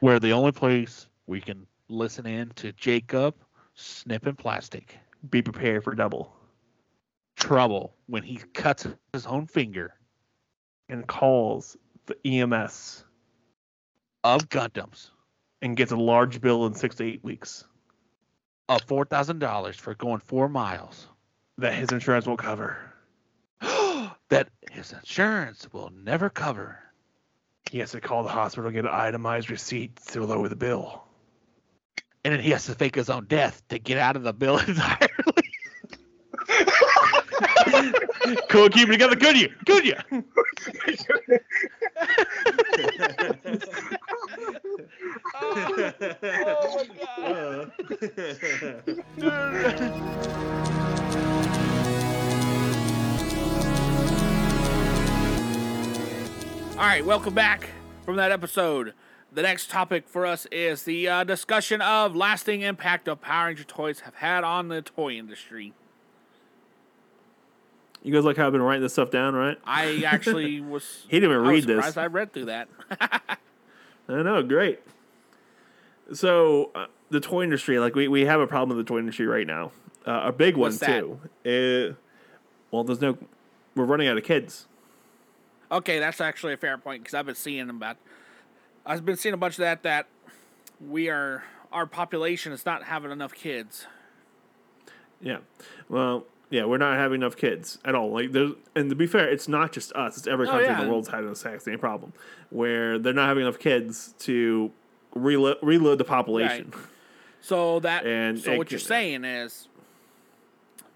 We're 0.00 0.18
the 0.18 0.32
only 0.32 0.52
place 0.52 1.06
we 1.26 1.40
can 1.40 1.66
listen 1.88 2.26
in 2.26 2.50
to 2.56 2.72
Jacob 2.72 3.34
snipping 3.74 4.34
plastic. 4.34 4.96
Be 5.30 5.42
prepared 5.42 5.84
for 5.84 5.94
double. 5.94 6.34
Trouble 7.46 7.94
when 8.08 8.24
he 8.24 8.38
cuts 8.54 8.88
his 9.12 9.24
own 9.24 9.46
finger 9.46 9.94
And 10.88 11.06
calls 11.06 11.76
the 12.06 12.16
EMS 12.26 13.04
of 14.24 14.48
Gundams 14.48 15.10
and 15.62 15.76
gets 15.76 15.92
a 15.92 15.96
large 15.96 16.40
bill 16.40 16.66
in 16.66 16.74
six 16.74 16.96
to 16.96 17.04
eight 17.04 17.22
weeks 17.22 17.64
of 18.68 18.82
four 18.82 19.04
thousand 19.04 19.38
dollars 19.38 19.76
for 19.76 19.94
going 19.94 20.18
four 20.18 20.48
miles. 20.48 21.06
that 21.58 21.72
his 21.74 21.92
insurance 21.92 22.26
will 22.26 22.36
cover. 22.36 22.78
that 23.60 24.48
his 24.72 24.92
insurance 24.92 25.68
will 25.72 25.90
never 25.94 26.28
cover. 26.28 26.80
He 27.70 27.78
has 27.78 27.92
to 27.92 28.00
call 28.00 28.24
the 28.24 28.28
hospital 28.28 28.72
get 28.72 28.86
an 28.86 28.90
itemized 28.92 29.50
receipt 29.50 29.94
to 30.06 30.24
lower 30.24 30.48
the 30.48 30.56
bill. 30.56 31.04
And 32.24 32.34
then 32.34 32.40
he 32.40 32.50
has 32.50 32.66
to 32.66 32.74
fake 32.74 32.96
his 32.96 33.08
own 33.08 33.26
death 33.26 33.62
to 33.68 33.78
get 33.78 33.98
out 33.98 34.16
of 34.16 34.24
the 34.24 34.32
bill 34.32 34.58
entirely. 34.66 35.45
Cool, 38.56 38.70
keep 38.70 38.88
it 38.88 38.92
together. 38.92 39.16
Good 39.16 39.36
you. 39.36 39.48
Good 39.66 39.84
you. 39.84 39.94
oh 45.34 46.86
my 46.88 46.96
god. 47.06 47.72
All 56.78 56.84
right, 56.84 57.04
welcome 57.04 57.34
back 57.34 57.68
from 58.04 58.16
that 58.16 58.32
episode. 58.32 58.94
The 59.32 59.42
next 59.42 59.68
topic 59.70 60.08
for 60.08 60.24
us 60.24 60.46
is 60.50 60.84
the 60.84 61.08
uh, 61.08 61.24
discussion 61.24 61.82
of 61.82 62.16
lasting 62.16 62.62
impact 62.62 63.06
of 63.06 63.20
Power 63.20 63.48
Ranger 63.48 63.64
toys 63.64 64.00
have 64.00 64.14
had 64.14 64.44
on 64.44 64.68
the 64.68 64.80
toy 64.80 65.12
industry. 65.12 65.74
You 68.06 68.12
guys 68.12 68.24
like 68.24 68.36
how 68.36 68.46
I've 68.46 68.52
been 68.52 68.62
writing 68.62 68.82
this 68.82 68.92
stuff 68.92 69.10
down, 69.10 69.34
right? 69.34 69.58
I 69.64 70.04
actually 70.06 70.60
was. 70.60 71.04
He 71.08 71.18
didn't 71.18 71.32
even 71.32 71.44
I 71.44 71.50
read 71.50 71.64
this. 71.64 71.96
I 71.96 72.06
read 72.06 72.32
through 72.32 72.44
that. 72.44 72.68
I 73.00 74.22
know, 74.22 74.44
great. 74.44 74.78
So 76.12 76.70
uh, 76.76 76.86
the 77.10 77.18
toy 77.18 77.42
industry, 77.42 77.80
like 77.80 77.96
we, 77.96 78.06
we 78.06 78.24
have 78.26 78.40
a 78.40 78.46
problem 78.46 78.76
with 78.76 78.86
the 78.86 78.88
toy 78.88 79.00
industry 79.00 79.26
right 79.26 79.44
now. 79.44 79.72
Uh, 80.06 80.20
a 80.26 80.32
big 80.32 80.54
one 80.54 80.70
What's 80.70 80.78
that? 80.78 81.00
too. 81.00 81.18
Uh, 81.44 81.96
well, 82.70 82.84
there's 82.84 83.00
no. 83.00 83.18
We're 83.74 83.86
running 83.86 84.06
out 84.06 84.16
of 84.16 84.22
kids. 84.22 84.68
Okay, 85.72 85.98
that's 85.98 86.20
actually 86.20 86.52
a 86.52 86.56
fair 86.56 86.78
point 86.78 87.02
because 87.02 87.14
I've 87.14 87.26
been 87.26 87.34
seeing 87.34 87.68
about. 87.68 87.96
I've 88.86 89.04
been 89.04 89.16
seeing 89.16 89.32
a 89.34 89.36
bunch 89.36 89.54
of 89.54 89.62
that 89.62 89.82
that 89.82 90.06
we 90.80 91.08
are 91.08 91.42
our 91.72 91.86
population 91.86 92.52
is 92.52 92.64
not 92.64 92.84
having 92.84 93.10
enough 93.10 93.34
kids. 93.34 93.88
Yeah. 95.20 95.38
Well, 95.88 96.24
yeah, 96.50 96.64
we're 96.64 96.78
not 96.78 96.96
having 96.96 97.20
enough 97.22 97.36
kids 97.36 97.78
at 97.84 97.94
all. 97.94 98.10
Like 98.10 98.32
there's, 98.32 98.52
and 98.74 98.88
to 98.90 98.96
be 98.96 99.06
fair, 99.06 99.28
it's 99.28 99.48
not 99.48 99.72
just 99.72 99.92
us. 99.94 100.16
It's 100.16 100.26
every 100.26 100.46
Oh, 100.46 100.50
country 100.52 100.68
in 100.68 100.72
yeah. 100.78 100.84
the 100.84 100.90
world's 100.90 101.08
having 101.08 101.26
the 101.26 101.32
exact 101.32 101.62
same 101.62 101.78
problem, 101.78 102.12
where 102.50 102.98
they're 102.98 103.12
not 103.12 103.28
having 103.28 103.42
enough 103.42 103.58
kids 103.58 104.14
to 104.20 104.70
reload 105.14 105.56
reload 105.62 105.98
the 105.98 106.04
population. 106.04 106.72
So 107.40 107.80
that 107.80 108.06
And 108.06 108.38
so 108.38 108.56
what 108.56 108.70
you're 108.70 108.78
saying 108.80 109.24
is 109.24 109.68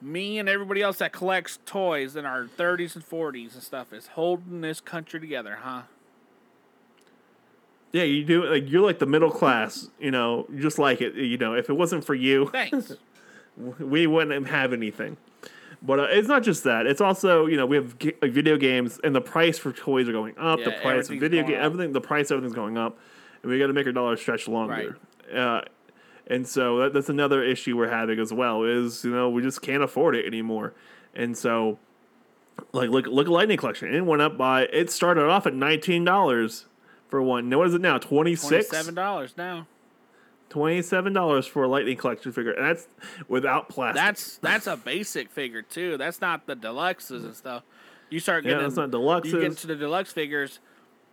me 0.02 0.38
and 0.38 0.48
everybody 0.48 0.82
else 0.82 0.98
that 0.98 1.12
collects 1.12 1.58
toys 1.66 2.16
in 2.16 2.24
our 2.24 2.44
30s 2.44 2.94
and 2.94 3.06
40s 3.08 3.54
and 3.54 3.62
stuff 3.62 3.92
is 3.92 4.08
holding 4.08 4.60
this 4.62 4.80
country 4.80 5.20
together, 5.20 5.58
huh? 5.62 5.82
Yeah, 7.92 8.04
you 8.04 8.24
do. 8.24 8.44
Like 8.44 8.70
you're 8.70 8.82
like 8.82 8.98
the 9.00 9.06
middle 9.06 9.30
class. 9.30 9.88
You 9.98 10.10
know, 10.12 10.46
just 10.56 10.78
like 10.78 11.00
it. 11.00 11.14
You 11.16 11.38
know, 11.38 11.54
if 11.54 11.68
it 11.68 11.72
wasn't 11.74 12.04
for 12.04 12.14
you, 12.14 12.46
Thanks. 12.50 12.92
we 13.56 14.06
wouldn't 14.06 14.46
have 14.46 14.72
anything. 14.72 15.16
But 15.82 15.98
uh, 16.00 16.06
it's 16.10 16.28
not 16.28 16.42
just 16.42 16.64
that. 16.64 16.86
It's 16.86 17.00
also 17.00 17.46
you 17.46 17.56
know 17.56 17.66
we 17.66 17.76
have 17.76 17.98
ga- 17.98 18.16
like 18.20 18.32
video 18.32 18.56
games 18.56 19.00
and 19.02 19.14
the 19.14 19.20
price 19.20 19.58
for 19.58 19.72
toys 19.72 20.08
are 20.08 20.12
going 20.12 20.36
up. 20.38 20.62
the 20.62 20.72
price 20.72 21.08
of 21.08 21.18
video 21.18 21.42
game, 21.42 21.56
up. 21.56 21.64
everything, 21.64 21.92
the 21.92 22.00
price 22.00 22.30
of 22.30 22.36
everything's 22.36 22.54
going 22.54 22.76
up, 22.76 22.98
and 23.42 23.50
we 23.50 23.58
got 23.58 23.68
to 23.68 23.72
make 23.72 23.86
our 23.86 23.92
dollar 23.92 24.16
stretch 24.16 24.46
longer. 24.46 24.98
Uh, 25.34 25.62
and 26.26 26.46
so 26.46 26.78
that, 26.78 26.92
that's 26.92 27.08
another 27.08 27.42
issue 27.42 27.76
we're 27.76 27.88
having 27.88 28.18
as 28.18 28.32
well. 28.32 28.64
Is 28.64 29.04
you 29.04 29.10
know 29.10 29.30
we 29.30 29.42
just 29.42 29.62
can't 29.62 29.82
afford 29.82 30.16
it 30.16 30.26
anymore, 30.26 30.74
and 31.14 31.36
so 31.36 31.78
like 32.72 32.90
look 32.90 33.06
look 33.06 33.26
at 33.26 33.32
Lightning 33.32 33.56
Collection. 33.56 33.94
It 33.94 34.04
went 34.04 34.22
up 34.22 34.36
by 34.36 34.62
it 34.64 34.90
started 34.90 35.24
off 35.24 35.46
at 35.46 35.54
nineteen 35.54 36.04
dollars 36.04 36.66
for 37.08 37.22
one. 37.22 37.48
Now 37.48 37.58
what 37.58 37.68
is 37.68 37.74
it 37.74 37.80
now? 37.80 37.98
Twenty 37.98 38.36
six. 38.36 38.68
$27 38.68 39.36
now. 39.36 39.66
Twenty-seven 40.50 41.12
dollars 41.12 41.46
for 41.46 41.62
a 41.62 41.68
Lightning 41.68 41.96
Collection 41.96 42.32
figure, 42.32 42.52
and 42.52 42.66
that's 42.66 42.86
without 43.28 43.68
plastic. 43.68 43.96
That's 44.02 44.36
that's 44.38 44.66
a 44.66 44.76
basic 44.76 45.30
figure 45.30 45.62
too. 45.62 45.96
That's 45.96 46.20
not 46.20 46.46
the 46.46 46.54
deluxes 46.56 47.24
and 47.24 47.34
stuff. 47.34 47.62
You 48.10 48.18
start 48.20 48.44
Yeah, 48.44 48.50
getting 48.52 48.64
that's 48.64 48.76
not 48.76 48.90
deluxes. 48.90 49.26
You 49.26 49.32
get 49.40 49.42
into 49.44 49.68
the 49.68 49.76
deluxe 49.76 50.12
figures, 50.12 50.58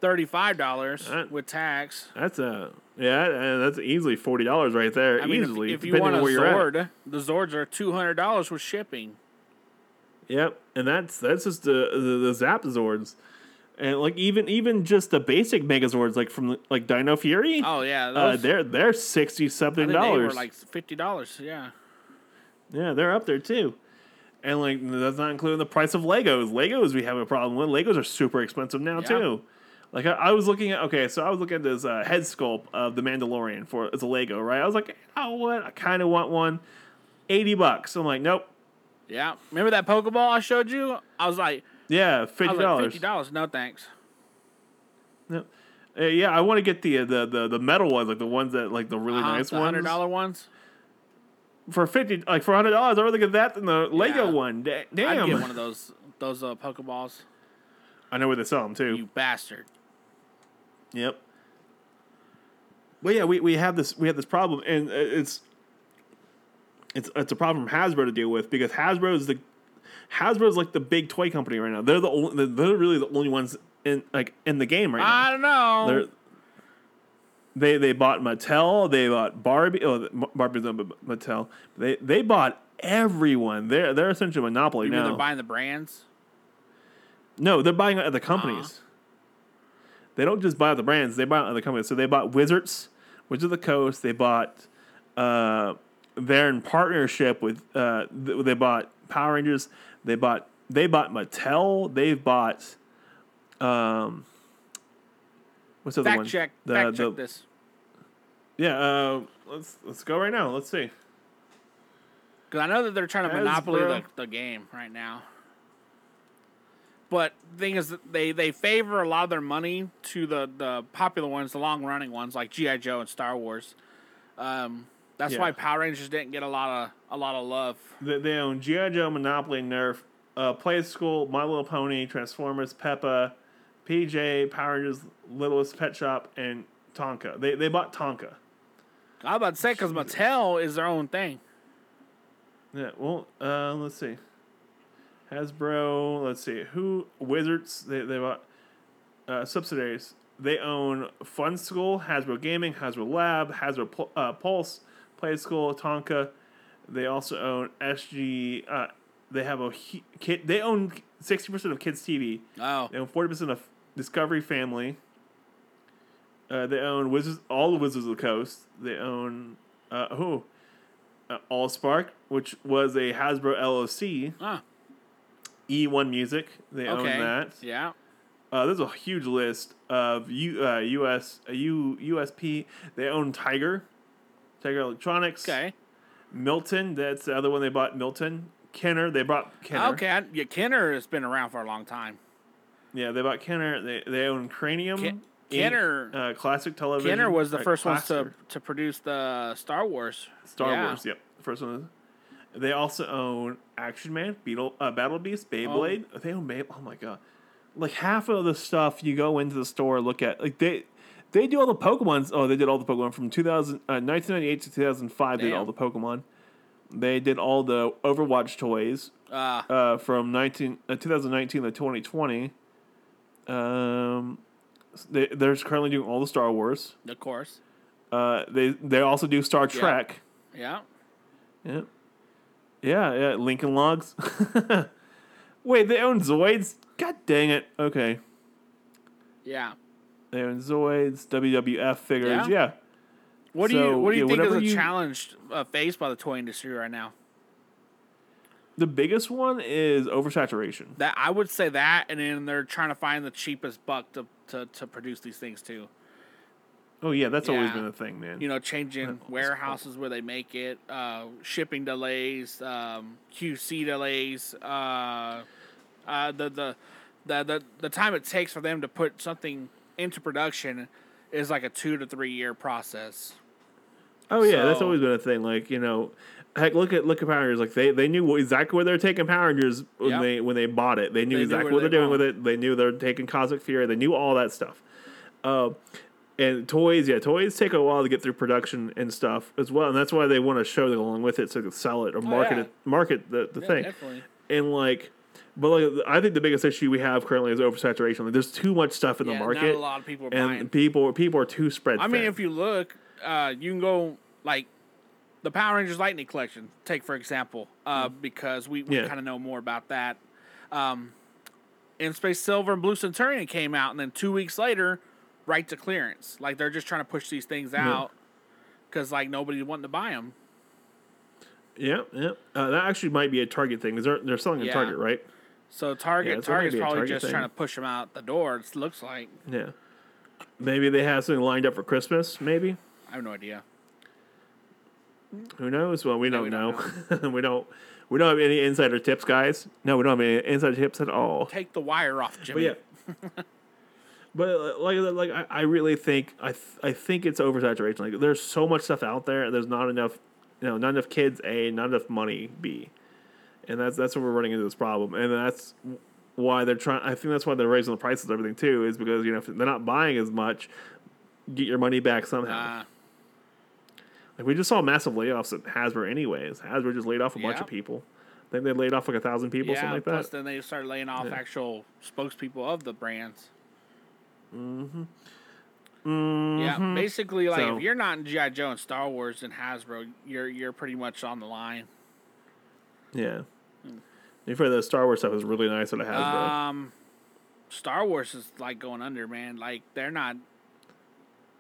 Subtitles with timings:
[0.01, 2.07] thirty-five dollars with tax.
[2.15, 5.21] That's a yeah, that's easily forty dollars right there.
[5.21, 6.73] I mean, if- easily, if, you depending want a on where you're at.
[6.73, 9.17] Zord, the Zords are two hundred dollars with shipping.
[10.27, 13.13] Yep, and that's that's just the the, the Zap Zords,
[13.77, 17.61] and like even even just the basic Megazords, like from like Dino Fury.
[17.65, 20.35] Oh yeah, uh, they're they're sixty something think they were dollars.
[20.35, 21.39] like fifty dollars.
[21.41, 21.69] Yeah.
[22.71, 23.75] yeah, they're up there too.
[24.43, 26.51] And like that's not including the price of Legos.
[26.51, 27.69] Legos we have a problem with.
[27.69, 29.07] Legos are super expensive now Yeah.
[29.07, 29.41] too.
[29.91, 32.21] Like I, I was looking at okay, so I was looking at this uh, head
[32.21, 34.61] sculpt of the Mandalorian for as a Lego, right?
[34.61, 35.63] I was like, oh what?
[35.63, 36.59] I kind of want one.
[37.29, 37.95] Eighty bucks.
[37.95, 38.47] I'm like, nope.
[39.07, 39.35] Yeah.
[39.51, 40.97] Remember that Pokeball I showed you?
[41.19, 42.85] I was like, Yeah, fifty like dollars.
[42.85, 43.31] fifty dollars.
[43.31, 43.87] No thanks.
[45.31, 45.41] Uh,
[46.05, 48.53] yeah, I want to get the, uh, the the the metal ones, like the ones
[48.53, 49.65] that like the really Uh, nice the ones.
[49.65, 50.47] hundred dollar ones.
[51.71, 52.97] for fifty, like for hundred dollars.
[52.97, 54.63] I'd rather get that than the Lego one.
[54.63, 55.27] Da- I'd Damn.
[55.27, 57.21] get one of those those uh, Pokeballs.
[58.11, 58.95] I know where they sell them too.
[58.95, 59.65] You bastard.
[60.93, 61.19] Yep.
[63.03, 65.41] Well, yeah, we, we have this we have this problem, and uh, it's
[66.95, 69.39] it's it's a problem Hasbro to deal with because Hasbro is the
[70.13, 71.81] Hasbro is like the big toy company right now.
[71.81, 75.27] They're the only they're really the only ones in like in the game right now.
[75.27, 75.85] I don't know.
[75.87, 76.05] They're,
[77.55, 79.83] they they bought Mattel, they bought Barbie.
[79.83, 81.47] Oh, Barbie's not Mattel.
[81.77, 83.67] They they bought everyone.
[83.67, 85.07] They're they're essentially a monopoly you mean now.
[85.07, 86.03] they're buying the brands?
[87.37, 88.81] No, they're buying other companies.
[90.15, 91.87] They don't just buy the brands; they buy other companies.
[91.87, 92.89] So they bought Wizards,
[93.29, 94.01] Wizards of the Coast.
[94.01, 94.67] They bought.
[95.15, 95.75] Uh,
[96.15, 97.61] they're in partnership with.
[97.75, 99.69] Uh, they bought Power Rangers.
[100.07, 100.47] They bought.
[100.69, 101.93] They bought Mattel.
[101.93, 102.75] They've bought.
[103.61, 104.25] Um.
[105.83, 106.25] What's the other Fact one?
[106.25, 106.51] check.
[106.65, 107.43] The- fact the- check this.
[108.57, 108.79] Yeah.
[108.79, 110.49] Uh, let's let's go right now.
[110.49, 110.89] Let's see.
[112.49, 115.23] Because I know that they're trying to monopoly the, the game right now.
[117.09, 120.49] But the thing is, that they, they favor a lot of their money to the,
[120.57, 123.75] the popular ones, the long running ones like GI Joe and Star Wars.
[124.37, 125.39] Um, that's Yeah.
[125.39, 127.77] why Power Rangers didn't get a lot of a lot of love.
[128.01, 129.97] They, they own GI Joe, Monopoly, Nerf,
[130.35, 133.33] uh, Playskool, My Little Pony, Transformers, Peppa,
[133.87, 135.01] PJ, Power Rangers,
[135.31, 137.39] Littlest Pet Shop, and Tonka.
[137.39, 138.33] They they bought Tonka.
[139.23, 141.39] I was about to say because Mattel is their own thing.
[142.73, 142.91] Yeah.
[142.97, 144.17] Well, uh, let's see.
[145.31, 146.23] Hasbro.
[146.25, 147.83] Let's see who Wizards.
[147.83, 148.43] They they bought
[149.27, 150.13] uh, subsidiaries.
[150.39, 154.81] They own Funskool, Hasbro Gaming, Hasbro Lab, Hasbro Pul- uh, Pulse,
[155.21, 156.29] Playskool, Tonka.
[156.89, 158.63] They also own SG.
[158.69, 158.87] Uh,
[159.29, 159.71] they have a
[160.19, 160.41] kid.
[160.45, 162.39] They own sixty percent of Kids TV.
[162.57, 162.89] Wow.
[162.91, 163.61] They own forty percent of
[163.95, 164.97] Discovery Family.
[166.49, 168.61] Uh, they own Wizards, all the Wizards of the Coast.
[168.81, 169.57] They own
[169.91, 170.43] uh, who?
[171.29, 174.33] Uh, All Spark, which was a Hasbro LLC.
[174.39, 174.61] ah,
[175.69, 177.19] E1 Music, they own okay.
[177.19, 177.55] that.
[177.61, 177.91] Yeah.
[178.49, 182.65] Uh, there's a huge list of U, uh, US uh, U, USP.
[182.95, 183.83] They own Tiger,
[184.61, 185.47] Tiger Electronics.
[185.47, 185.73] Okay.
[186.31, 187.97] Milton, that's the other one they bought.
[187.97, 188.49] Milton.
[188.73, 189.87] Kenner, they bought Kenner.
[189.93, 190.09] Okay.
[190.09, 192.19] I, yeah, Kenner has been around for a long time.
[192.93, 193.81] Yeah, they bought Kenner.
[193.81, 194.99] They they own Cranium.
[194.99, 197.09] Ken- Kenner- uh, classic television.
[197.09, 200.27] Kenner was the first ones to, to produce the Star Wars.
[200.45, 200.85] Star Yeah.
[200.87, 201.05] Wars.
[201.05, 201.89] Yep, the first one.
[202.55, 206.05] They also own Action Man, Beetle, uh, Battle Beast, Beyblade.
[206.21, 206.65] They own Beyblade.
[206.71, 207.19] Oh my god!
[207.75, 210.83] Like half of the stuff you go into the store look at, like they
[211.31, 212.31] they do all the Pokemon's.
[212.33, 215.37] Oh, they did all the Pokemon from 2000, uh, 1998 to 2005.
[215.39, 216.23] They did all the Pokemon.
[216.91, 219.35] They did all the Overwatch toys Uh,
[219.69, 222.51] uh, from 19, uh, 2019 to 2020.
[223.47, 224.37] Um,
[225.11, 226.95] they, they're currently doing all the Star Wars.
[227.07, 227.59] of course.
[228.11, 230.21] Uh, they they also do Star Trek.
[230.55, 230.79] Yeah.
[231.65, 231.81] Yeah.
[232.81, 234.15] Yeah, yeah, Lincoln Logs.
[235.63, 236.75] Wait, they own Zoids?
[236.95, 237.67] God dang it.
[237.77, 238.19] Okay.
[239.43, 239.73] Yeah.
[240.31, 242.47] They own Zoids, WWF figures.
[242.47, 242.65] Yeah?
[242.65, 242.71] Yeah.
[243.53, 245.99] What do So, you What do you yeah, think is a you- challenge uh, faced
[245.99, 247.13] by the toy industry right now?
[248.77, 250.85] The biggest one is oversaturation.
[250.97, 254.27] That I would say that, and then they're trying to find the cheapest buck to
[254.49, 255.87] to, to produce these things too.
[257.03, 258.41] Oh, yeah, that's always been a thing, man.
[258.41, 265.41] You know, changing warehouses where they make it, uh, shipping delays, um, QC delays, uh,
[266.07, 266.75] uh, the, the
[267.25, 270.87] the the the time it takes for them to put something into production
[271.31, 273.33] is like a two to three year process.
[274.31, 275.41] oh, yeah, that's always been a thing.
[275.43, 276.11] Like, you know,
[276.55, 277.59] heck, look at look at Power Rangers.
[277.59, 280.21] Like, they, they knew exactly where they're taking Power Rangers when, Yep.
[280.21, 281.13] they, when they bought it.
[281.13, 282.43] They knew They exactly where what they're they doing with it.
[282.43, 283.85] They knew they're taking Cosmic Fury.
[283.85, 284.81] They knew all that stuff.
[285.43, 285.69] Uh,
[286.39, 289.87] and toys, yeah, toys take a while to get through production and stuff as well,
[289.87, 292.05] and that's why they want to show it along with it so they can sell
[292.05, 292.61] it or market Oh, yeah.
[292.63, 293.83] it, market the, the Yeah, thing.
[293.83, 294.23] definitely.
[294.49, 295.11] And like,
[295.59, 298.25] but like, I think the biggest issue we have currently is oversaturation.
[298.25, 300.33] Like, there's too much stuff in Yeah, the not market, a lot of people are
[300.33, 300.69] and buying.
[300.69, 301.99] people people are too spread.
[301.99, 304.67] I mean, if you look, uh, you can go like
[305.41, 306.69] the Power Rangers Lightning Collection.
[306.85, 309.07] Take for example, uh, because we, we Yeah.
[309.07, 310.17] kind of know more about that.
[310.71, 311.13] Um,
[311.99, 314.99] in Space Silver and Blue Centurion came out, and then two weeks later,
[315.47, 316.37] right to clearance.
[316.39, 318.11] Like they're just trying to push these things out
[318.89, 320.33] because like nobody wanting to buy them.
[321.75, 324.71] yeah, yeah, uh, that actually might be a Target thing because they're they're selling at
[324.71, 325.25] Target, right?
[325.69, 327.31] So Target, Yeah, so it might Target's probably Target just thing.
[327.31, 328.57] trying to push them out the door.
[328.57, 329.29] It looks like.
[329.51, 329.71] Yeah,
[330.59, 332.39] maybe they have something lined up for Christmas.
[332.41, 332.77] Maybe
[333.09, 333.63] I have no idea.
[335.57, 336.05] who knows?
[336.05, 336.71] Well, we don't we know.
[337.09, 337.67] don't we don't.
[338.09, 339.67] We don't have any insider tips, guys.
[339.83, 341.45] No, we don't have any insider tips at all.
[341.45, 342.69] Take the wire off, Jimmy.
[342.69, 342.83] But
[343.35, 343.43] yeah.
[344.35, 347.99] but uh, like like I, I really think I th- I think it's oversaturation.
[347.99, 350.19] Like there's so much stuff out there, and there's not enough,
[350.61, 351.41] you know, not enough kids.
[351.43, 352.49] A, not enough money.
[352.61, 352.89] B,
[353.67, 355.13] and that's that's where we're running into this problem.
[355.13, 355.73] And that's
[356.35, 357.01] why they're trying.
[357.03, 358.85] I think that's why they're raising the prices of everything too.
[358.85, 360.69] Is because you know if they're not buying as much,
[361.53, 362.81] get your money back somehow.
[362.81, 362.83] Uh,
[364.37, 366.09] Like we just saw massive layoffs at Hasbro.
[366.09, 368.03] Anyways, Hasbro just laid off a bunch of people.
[368.47, 369.81] I think they laid off like a thousand people, yeah.
[369.81, 370.37] something like plus, that.
[370.37, 371.33] then they started laying off Yeah.
[371.35, 373.49] actual spokespeople of the brands.
[374.55, 375.03] Mm-hmm.
[376.05, 380.09] Yeah, basically, like So- if you're not in GI Joe and Star Wars and Hasbro,
[380.25, 381.85] you're you're pretty much on the line.
[383.13, 383.41] Yeah.
[384.45, 386.09] You've heard the Star Wars stuff is really nice at Hasbro.
[386.49, 386.91] Um,
[387.69, 389.57] Star Wars is like going under, man.
[389.57, 390.37] Like they're not.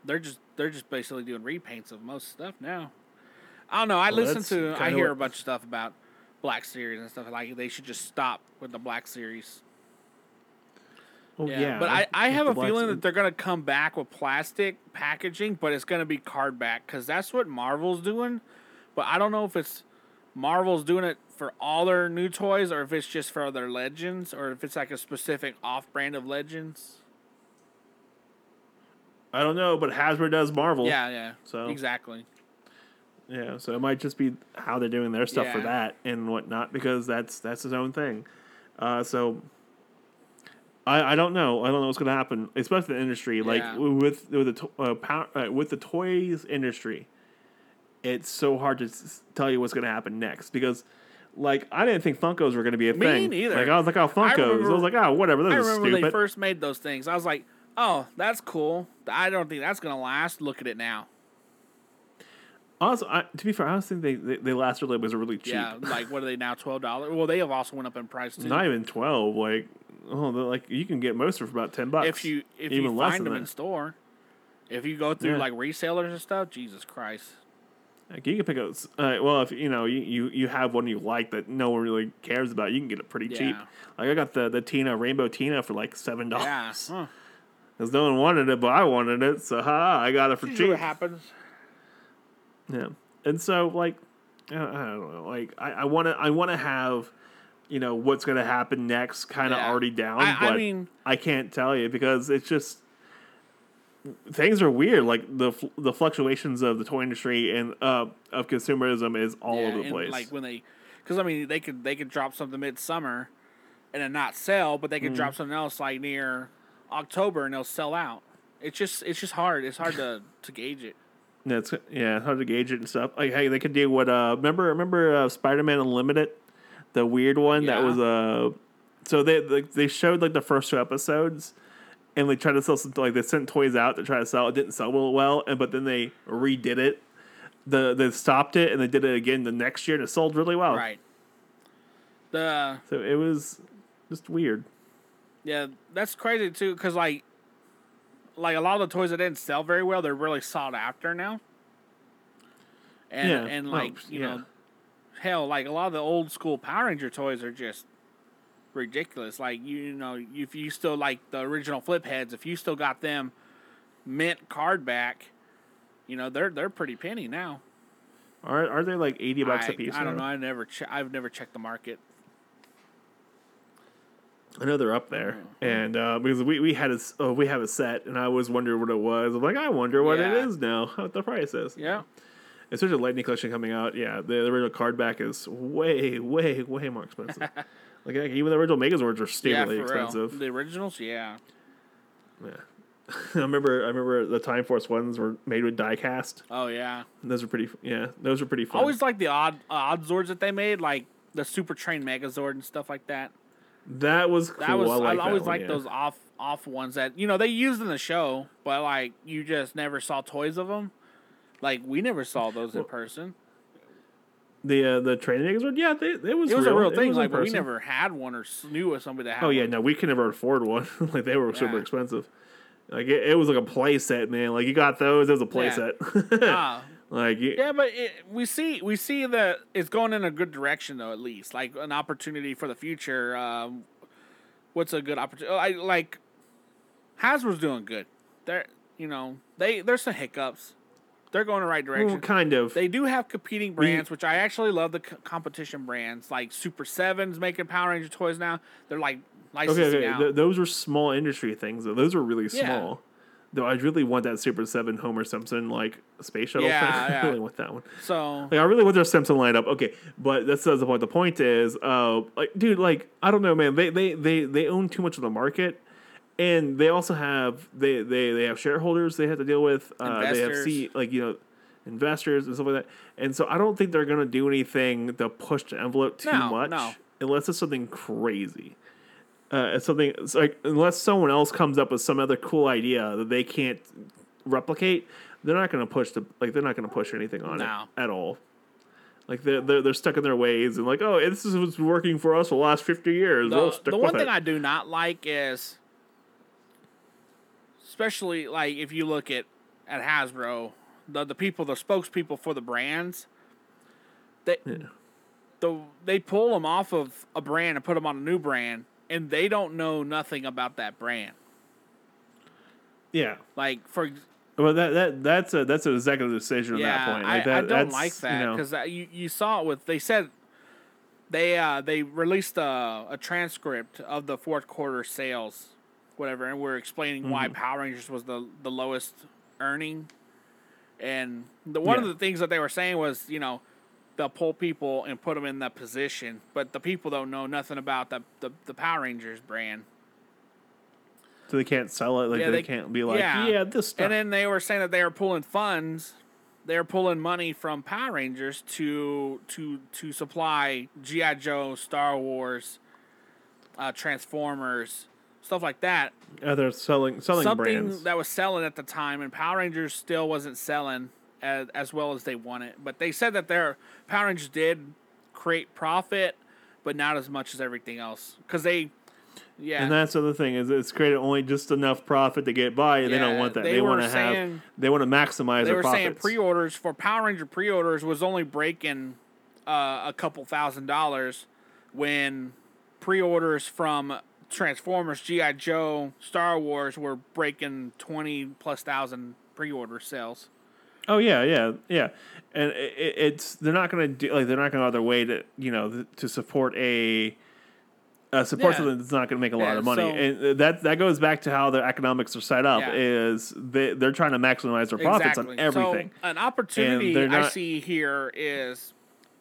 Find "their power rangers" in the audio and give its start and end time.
363.47-364.49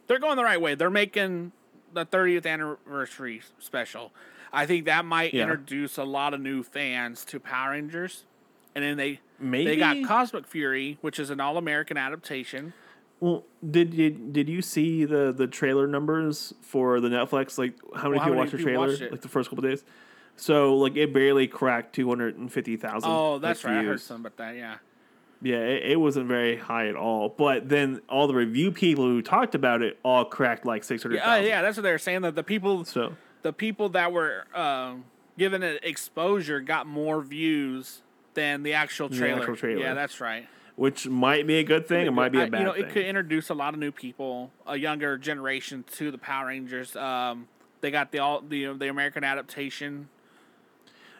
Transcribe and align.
they're 0.07 0.20
going 0.20 0.36
the 0.36 0.44
right 0.44 0.61
way. 0.61 0.76
They're 0.76 0.88
making 0.88 1.50
the 1.94 2.07
30th 2.07 2.46
anniversary 2.46 3.42
special. 3.59 4.12
I 4.53 4.66
think 4.66 4.84
that 4.86 5.05
might 5.05 5.34
Yeah. 5.34 5.42
introduce 5.42 5.99
a 5.99 6.05
lot 6.05 6.34
of 6.34 6.40
new 6.40 6.62
fans 6.62 7.24
to 7.26 7.40
Power 7.40 7.70
Rangers. 7.72 8.24
And 8.74 8.84
then 8.84 8.97
they 8.97 9.20
Maybe 9.38 9.64
they 9.66 9.76
got 9.76 9.97
Cosmic 10.07 10.47
Fury, 10.47 10.99
which 11.01 11.18
is 11.18 11.30
an 11.30 11.40
all-American 11.40 11.97
adaptation. 11.97 12.72
Well, 13.20 13.44
did 13.68 13.94
you 13.94 14.11
did 14.11 14.49
you 14.49 14.61
see 14.61 15.05
the 15.07 15.32
the 15.32 15.47
trailer 15.47 15.86
numbers 15.86 16.53
for 16.61 17.01
the 17.01 17.09
Netflix? 17.09 17.57
Like 17.59 17.74
how 17.94 18.05
many 18.11 18.16
Well, 18.18 18.24
people 18.26 18.36
watched 18.38 18.53
the 18.53 18.59
trailer? 18.59 18.88
watched? 18.88 19.01
Like 19.01 19.22
the 19.22 19.28
first 19.28 19.49
couple 19.49 19.62
days. 19.62 19.84
So 20.36 20.76
like 20.76 20.97
it 20.97 21.14
barely 21.14 21.47
cracked 21.49 21.94
two 21.94 22.09
hundred 22.09 22.36
and 22.36 22.53
fifty 22.53 22.76
thousand. 22.76 23.11
Oh, 23.11 23.38
that's 23.38 23.64
right. 23.64 23.78
I 23.78 23.82
heard 23.84 24.01
something 24.03 24.26
about 24.26 24.36
that. 24.36 24.57
Yeah. 24.57 24.76
Yeah, 25.42 25.57
it, 25.59 25.92
it 25.92 25.97
wasn't 26.01 26.28
very 26.28 26.57
high 26.57 26.88
at 26.88 26.97
all. 26.97 27.28
But 27.30 27.68
then 27.68 28.01
all 28.09 28.26
the 28.26 28.34
review 28.34 28.70
people 28.72 29.05
who 29.05 29.20
talked 29.22 29.55
about 29.55 29.82
it 29.82 29.99
all 30.03 30.24
cracked 30.24 30.64
like 30.66 30.84
six 30.84 31.03
hundred 31.03 31.16
Yeah, 31.16 31.32
uh, 31.32 31.36
yeah, 31.36 31.62
that's 31.62 31.76
what 31.78 31.82
they 31.84 31.92
were 31.92 31.99
saying. 31.99 32.20
That 32.22 32.34
the 32.34 32.42
people, 32.42 32.84
So 32.84 33.14
the 33.47 33.53
people 33.53 33.88
that 33.90 34.11
were 34.11 34.44
uh, 34.53 34.94
given 35.38 35.62
it 35.62 35.78
exposure 35.84 36.59
got 36.61 36.84
more 36.84 37.22
views 37.22 38.03
than 38.34 38.64
the 38.64 38.72
actual 38.74 39.09
The 39.09 39.16
trailer. 39.18 39.38
actual 39.38 39.55
trailer. 39.55 39.80
Yeah, 39.80 39.94
that's 39.94 40.20
right. 40.20 40.49
which 40.74 41.07
might 41.07 41.47
be 41.47 41.59
a 41.59 41.62
good 41.62 41.86
thing. 41.86 42.07
It 42.09 42.11
might 42.11 42.32
be 42.32 42.40
a 42.42 42.49
bad 42.49 42.59
You 42.59 42.64
know, 42.66 42.72
thing. 42.72 42.84
it 42.86 42.90
could 42.90 43.05
introduce 43.07 43.49
a 43.49 43.55
lot 43.55 43.72
of 43.72 43.78
new 43.78 43.92
people, 43.92 44.51
a 44.66 44.76
younger 44.76 45.16
generation 45.16 45.84
to 45.92 46.11
the 46.11 46.18
Power 46.18 46.49
Rangers. 46.49 46.97
Um, 46.97 47.47
they 47.82 47.92
got 47.92 48.11
the 48.11 48.18
all 48.18 48.40
the 48.40 48.72
the 48.72 48.88
American 48.88 49.22
adaptation. 49.22 50.09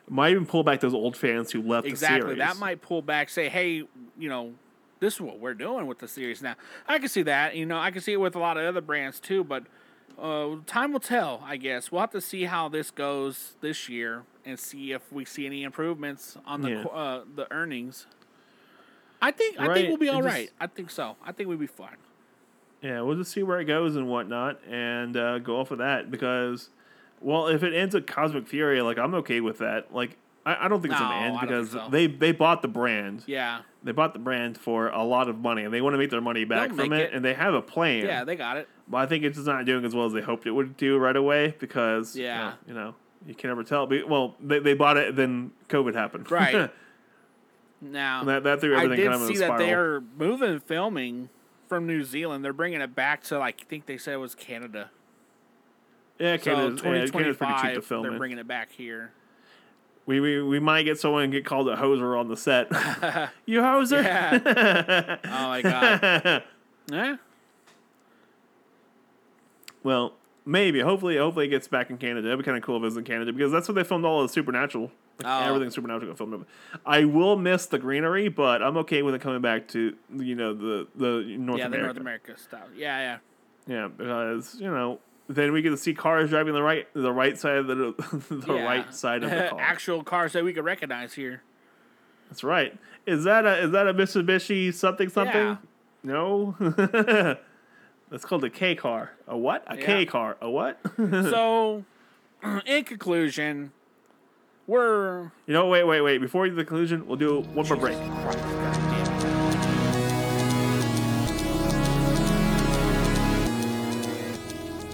might 0.09 0.31
even 0.33 0.47
pull 0.47 0.65
back 0.65 0.81
those 0.81 0.95
old 0.95 1.17
fans 1.17 1.53
who 1.53 1.63
left 1.63 1.85
the 1.85 1.91
Exactly. 1.91 2.23
series. 2.23 2.39
That 2.39 2.57
might 2.59 2.83
pull 2.83 3.03
back, 3.03 3.29
say, 3.29 3.49
hey, 3.49 3.85
you 4.19 4.29
know, 4.29 4.55
this 4.99 5.15
is 5.15 5.21
what 5.21 5.39
we're 5.39 5.55
doing 5.55 5.87
with 5.87 6.01
the 6.01 6.09
series 6.09 6.43
now. 6.43 6.57
I 6.89 6.99
can 6.99 7.09
see 7.09 7.23
that. 7.23 7.55
You 7.55 7.67
know, 7.67 7.79
I 7.79 7.93
can 7.93 8.01
see 8.03 8.13
it 8.15 8.21
with 8.21 8.35
a 8.35 8.39
lot 8.41 8.57
of 8.57 8.65
other 8.65 8.81
brands 8.81 9.21
too, 9.21 9.45
but 9.45 9.63
uh, 10.19 10.57
time 10.67 10.93
will 10.93 11.01
tell, 11.01 11.43
I 11.45 11.57
guess. 11.57 11.91
We'll 11.93 12.01
have 12.01 12.11
to 12.13 12.21
see 12.21 12.45
how 12.45 12.69
this 12.69 12.91
goes 12.91 13.55
this 13.61 13.89
year 13.89 14.25
and 14.45 14.59
see 14.59 14.93
if 14.93 15.13
we 15.13 15.25
see 15.25 15.47
any 15.47 15.63
improvements 15.63 16.37
on 16.47 16.63
the 16.63 16.71
Yeah. 16.71 16.85
uh, 16.85 17.25
the 17.35 17.51
earnings. 17.53 18.07
I 19.21 19.31
think 19.31 19.59
I 19.59 19.73
think 19.75 19.89
we'll 19.89 19.97
be 19.97 20.09
all 20.09 20.23
just- 20.23 20.35
right. 20.35 20.51
I 20.61 20.67
think 20.67 20.91
so. 20.91 21.17
I 21.25 21.33
think 21.33 21.49
we'll 21.49 21.59
be 21.59 21.67
fine. 21.67 21.97
Yeah, 22.83 23.01
we'll 23.01 23.17
just 23.17 23.33
see 23.33 23.43
where 23.43 23.59
it 23.61 23.65
goes 23.65 23.97
and 23.97 24.09
whatnot, 24.09 24.61
and 24.71 25.17
uh, 25.17 25.39
go 25.39 25.59
off 25.59 25.71
of 25.71 25.79
that. 25.79 26.11
Because, 26.11 26.69
well, 27.21 27.47
if 27.49 27.63
it 27.63 27.73
ends 27.75 27.95
at 27.95 28.07
Cosmic 28.07 28.47
Fury, 28.47 28.81
like 28.83 28.99
I'm 28.99 29.15
okay 29.17 29.41
with 29.41 29.59
that. 29.59 29.93
Like 29.95 30.17
I, 30.45 30.67
I 30.67 30.69
don't 30.69 30.81
think 30.83 30.93
it's 30.93 31.01
No, 31.01 31.11
an 31.11 31.23
end 31.25 31.41
because 31.41 31.71
so. 31.71 31.89
they 31.91 32.07
they 32.07 32.33
bought 32.33 32.63
the 32.63 32.69
brand. 32.69 33.23
Yeah. 33.27 33.61
They 33.83 33.93
bought 33.93 34.13
the 34.13 34.19
brand 34.19 34.59
for 34.59 34.89
a 34.89 35.03
lot 35.03 35.29
of 35.29 35.39
money, 35.39 35.65
and 35.65 35.73
they 35.73 35.81
want 35.81 35.95
to 35.95 35.99
make 35.99 36.11
their 36.11 36.21
money 36.21 36.45
back 36.45 36.69
They'll 36.69 36.85
from 36.85 36.93
it, 36.93 37.01
it. 37.01 37.13
and 37.15 37.25
they 37.25 37.35
have 37.35 37.55
a 37.55 37.63
plan. 37.63 38.05
Yeah, 38.05 38.25
they 38.25 38.37
got 38.37 38.57
it. 38.59 38.69
But 38.89 38.99
I 38.99 39.07
think 39.07 39.25
it's 39.25 39.37
just 39.37 39.47
not 39.47 39.65
doing 39.65 39.85
as 39.85 39.95
well 39.95 40.07
as 40.07 40.13
they 40.13 40.21
hoped 40.23 40.47
it 40.47 40.51
would 40.53 40.77
do 40.77 40.99
right 40.99 41.17
away 41.17 41.55
because 41.59 42.17
Yeah. 42.17 42.49
uh, 42.49 42.53
you 42.67 42.75
know 42.75 42.95
you 43.27 43.35
can 43.35 43.49
never 43.51 43.65
tell. 43.65 43.87
But, 43.87 44.09
well, 44.09 44.37
they, 44.41 44.59
they 44.61 44.75
bought 44.75 44.97
it, 44.97 45.17
then 45.17 45.51
COVID 45.69 45.95
happened. 45.95 46.31
Right. 46.31 46.71
Now, 47.81 48.25
that 48.25 48.43
that 48.45 48.61
threw 48.61 48.75
I 48.75 48.85
everything 48.85 49.05
did 49.05 49.11
kind 49.13 49.23
of 49.23 49.29
see 49.29 49.37
that 49.39 49.59
they're 49.59 50.01
moving 50.01 50.61
filming 50.61 51.29
from 51.69 51.87
New 51.87 52.03
Zealand. 52.05 52.43
They're 52.45 52.55
bringing 52.55 52.81
it 52.81 52.95
back 52.95 53.23
to 53.25 53.39
like 53.39 53.61
I 53.61 53.65
think 53.69 53.85
they 53.87 53.99
said 53.99 54.15
it 54.15 54.19
was 54.19 54.35
Canada. 54.35 54.91
yeah, 56.19 56.37
So 56.39 56.45
Canada's, 56.45 56.77
yeah, 56.79 56.83
Canada's 56.83 57.11
pretty 57.37 57.53
cheap 57.63 57.75
to 57.75 57.83
film 57.83 58.03
they're 58.03 58.13
in. 58.13 58.19
bringing 58.19 58.39
it 58.39 58.49
back 58.49 58.73
here. 58.73 59.13
We, 60.07 60.21
we 60.21 60.41
we 60.43 60.59
might 60.59 60.85
get 60.85 60.99
someone 60.99 61.25
and 61.25 61.33
get 61.33 61.45
called 61.45 61.69
a 61.69 61.77
hoser 61.77 62.19
on 62.19 62.29
the 62.29 62.37
set. 62.37 62.69
you 63.47 63.61
hoser. 63.61 64.03
Yeah. 64.03 65.17
Oh 65.25 65.49
my 65.49 65.61
god. 65.63 66.43
Yeah. 66.91 67.17
Well, 69.87 70.15
maybe. 70.45 70.81
Hopefully, 70.81 71.17
hopefully 71.17 71.47
it 71.47 71.51
gets 71.51 71.69
back 71.69 71.91
in 71.91 71.97
Canada. 71.99 72.27
It'd 72.29 72.39
be 72.41 72.45
kind 72.45 72.57
of 72.57 72.63
cool 72.65 72.77
if 72.77 72.81
it 72.83 72.85
was 72.85 72.97
in 72.97 73.05
Canada 73.05 73.33
because 73.33 73.53
that's 73.53 73.69
where 73.69 73.75
they 73.77 73.85
filmed 73.85 74.05
all 74.05 74.21
of 74.21 74.29
the 74.29 74.33
Supernatural. 74.33 74.91
Like, 75.19 75.27
Oh. 75.27 75.49
Everything 75.49 75.71
Supernatural 75.71 76.09
got 76.11 76.19
filmed. 76.19 76.45
I 76.85 77.05
will 77.05 77.37
miss 77.37 77.67
the 77.67 77.79
greenery, 77.79 78.29
but 78.29 78.63
I'm 78.63 78.77
okay 78.79 79.03
with 79.03 79.15
it 79.15 79.21
coming 79.23 79.41
back 79.41 79.69
to 79.69 79.97
you 80.15 80.35
know 80.35 80.53
the 80.53 80.87
the 80.97 81.37
North 81.39 81.59
yeah, 81.61 81.69
the 81.69 81.77
America. 81.77 81.85
North 81.87 81.97
America 81.99 82.37
style. 82.39 82.67
Yeah, 82.77 82.99
yeah. 82.99 83.19
Yeah, 83.69 83.89
because 83.89 84.57
you 84.61 84.71
know 84.71 84.99
then 85.29 85.53
we 85.53 85.63
get 85.63 85.71
to 85.71 85.77
see 85.77 85.95
cars 85.95 86.31
driving 86.31 86.53
the 86.55 86.63
right 86.63 86.87
the 86.95 87.13
right 87.13 87.39
side 87.39 87.57
of 87.59 87.67
the 87.69 87.75
the 88.31 88.55
Yeah. 88.55 88.65
right 88.65 88.95
side 88.95 89.23
of 89.23 89.31
the 89.31 89.37
car. 89.51 89.61
Actual 89.61 90.03
cars 90.05 90.33
that 90.35 90.45
we 90.45 90.53
could 90.53 90.65
recognize 90.65 91.15
here. 91.15 91.43
That's 92.29 92.43
right. 92.45 92.77
Is 93.07 93.25
that 93.25 93.47
a 93.47 93.63
is 93.63 93.71
that 93.71 93.87
a 93.87 93.95
Mitsubishi 93.95 94.75
something 94.75 95.09
something? 95.09 95.35
Yeah. 95.35 95.57
No. 96.03 96.55
That's 98.11 98.25
called 98.25 98.45
a 98.45 98.51
K 98.51 98.75
car. 98.75 99.13
A 99.27 99.37
what? 99.37 99.65
A 99.67 99.77
K 99.77 100.01
Yeah. 100.01 100.05
car. 100.05 100.37
A 100.41 100.49
what? 100.51 100.79
so, 100.97 101.85
in 102.67 102.85
conclusion, 102.85 103.73
we're 104.67 105.33
you 105.47 105.53
know, 105.53 105.67
wait, 105.67 105.85
wait, 105.85 106.01
wait. 106.01 106.19
Before 106.19 106.43
we 106.43 106.51
do 106.51 106.55
the 106.57 106.65
conclusion, 106.65 107.07
we'll 107.07 107.17
do 107.17 107.41
one 107.41 107.67
more 107.67 107.77
break. 107.77 107.99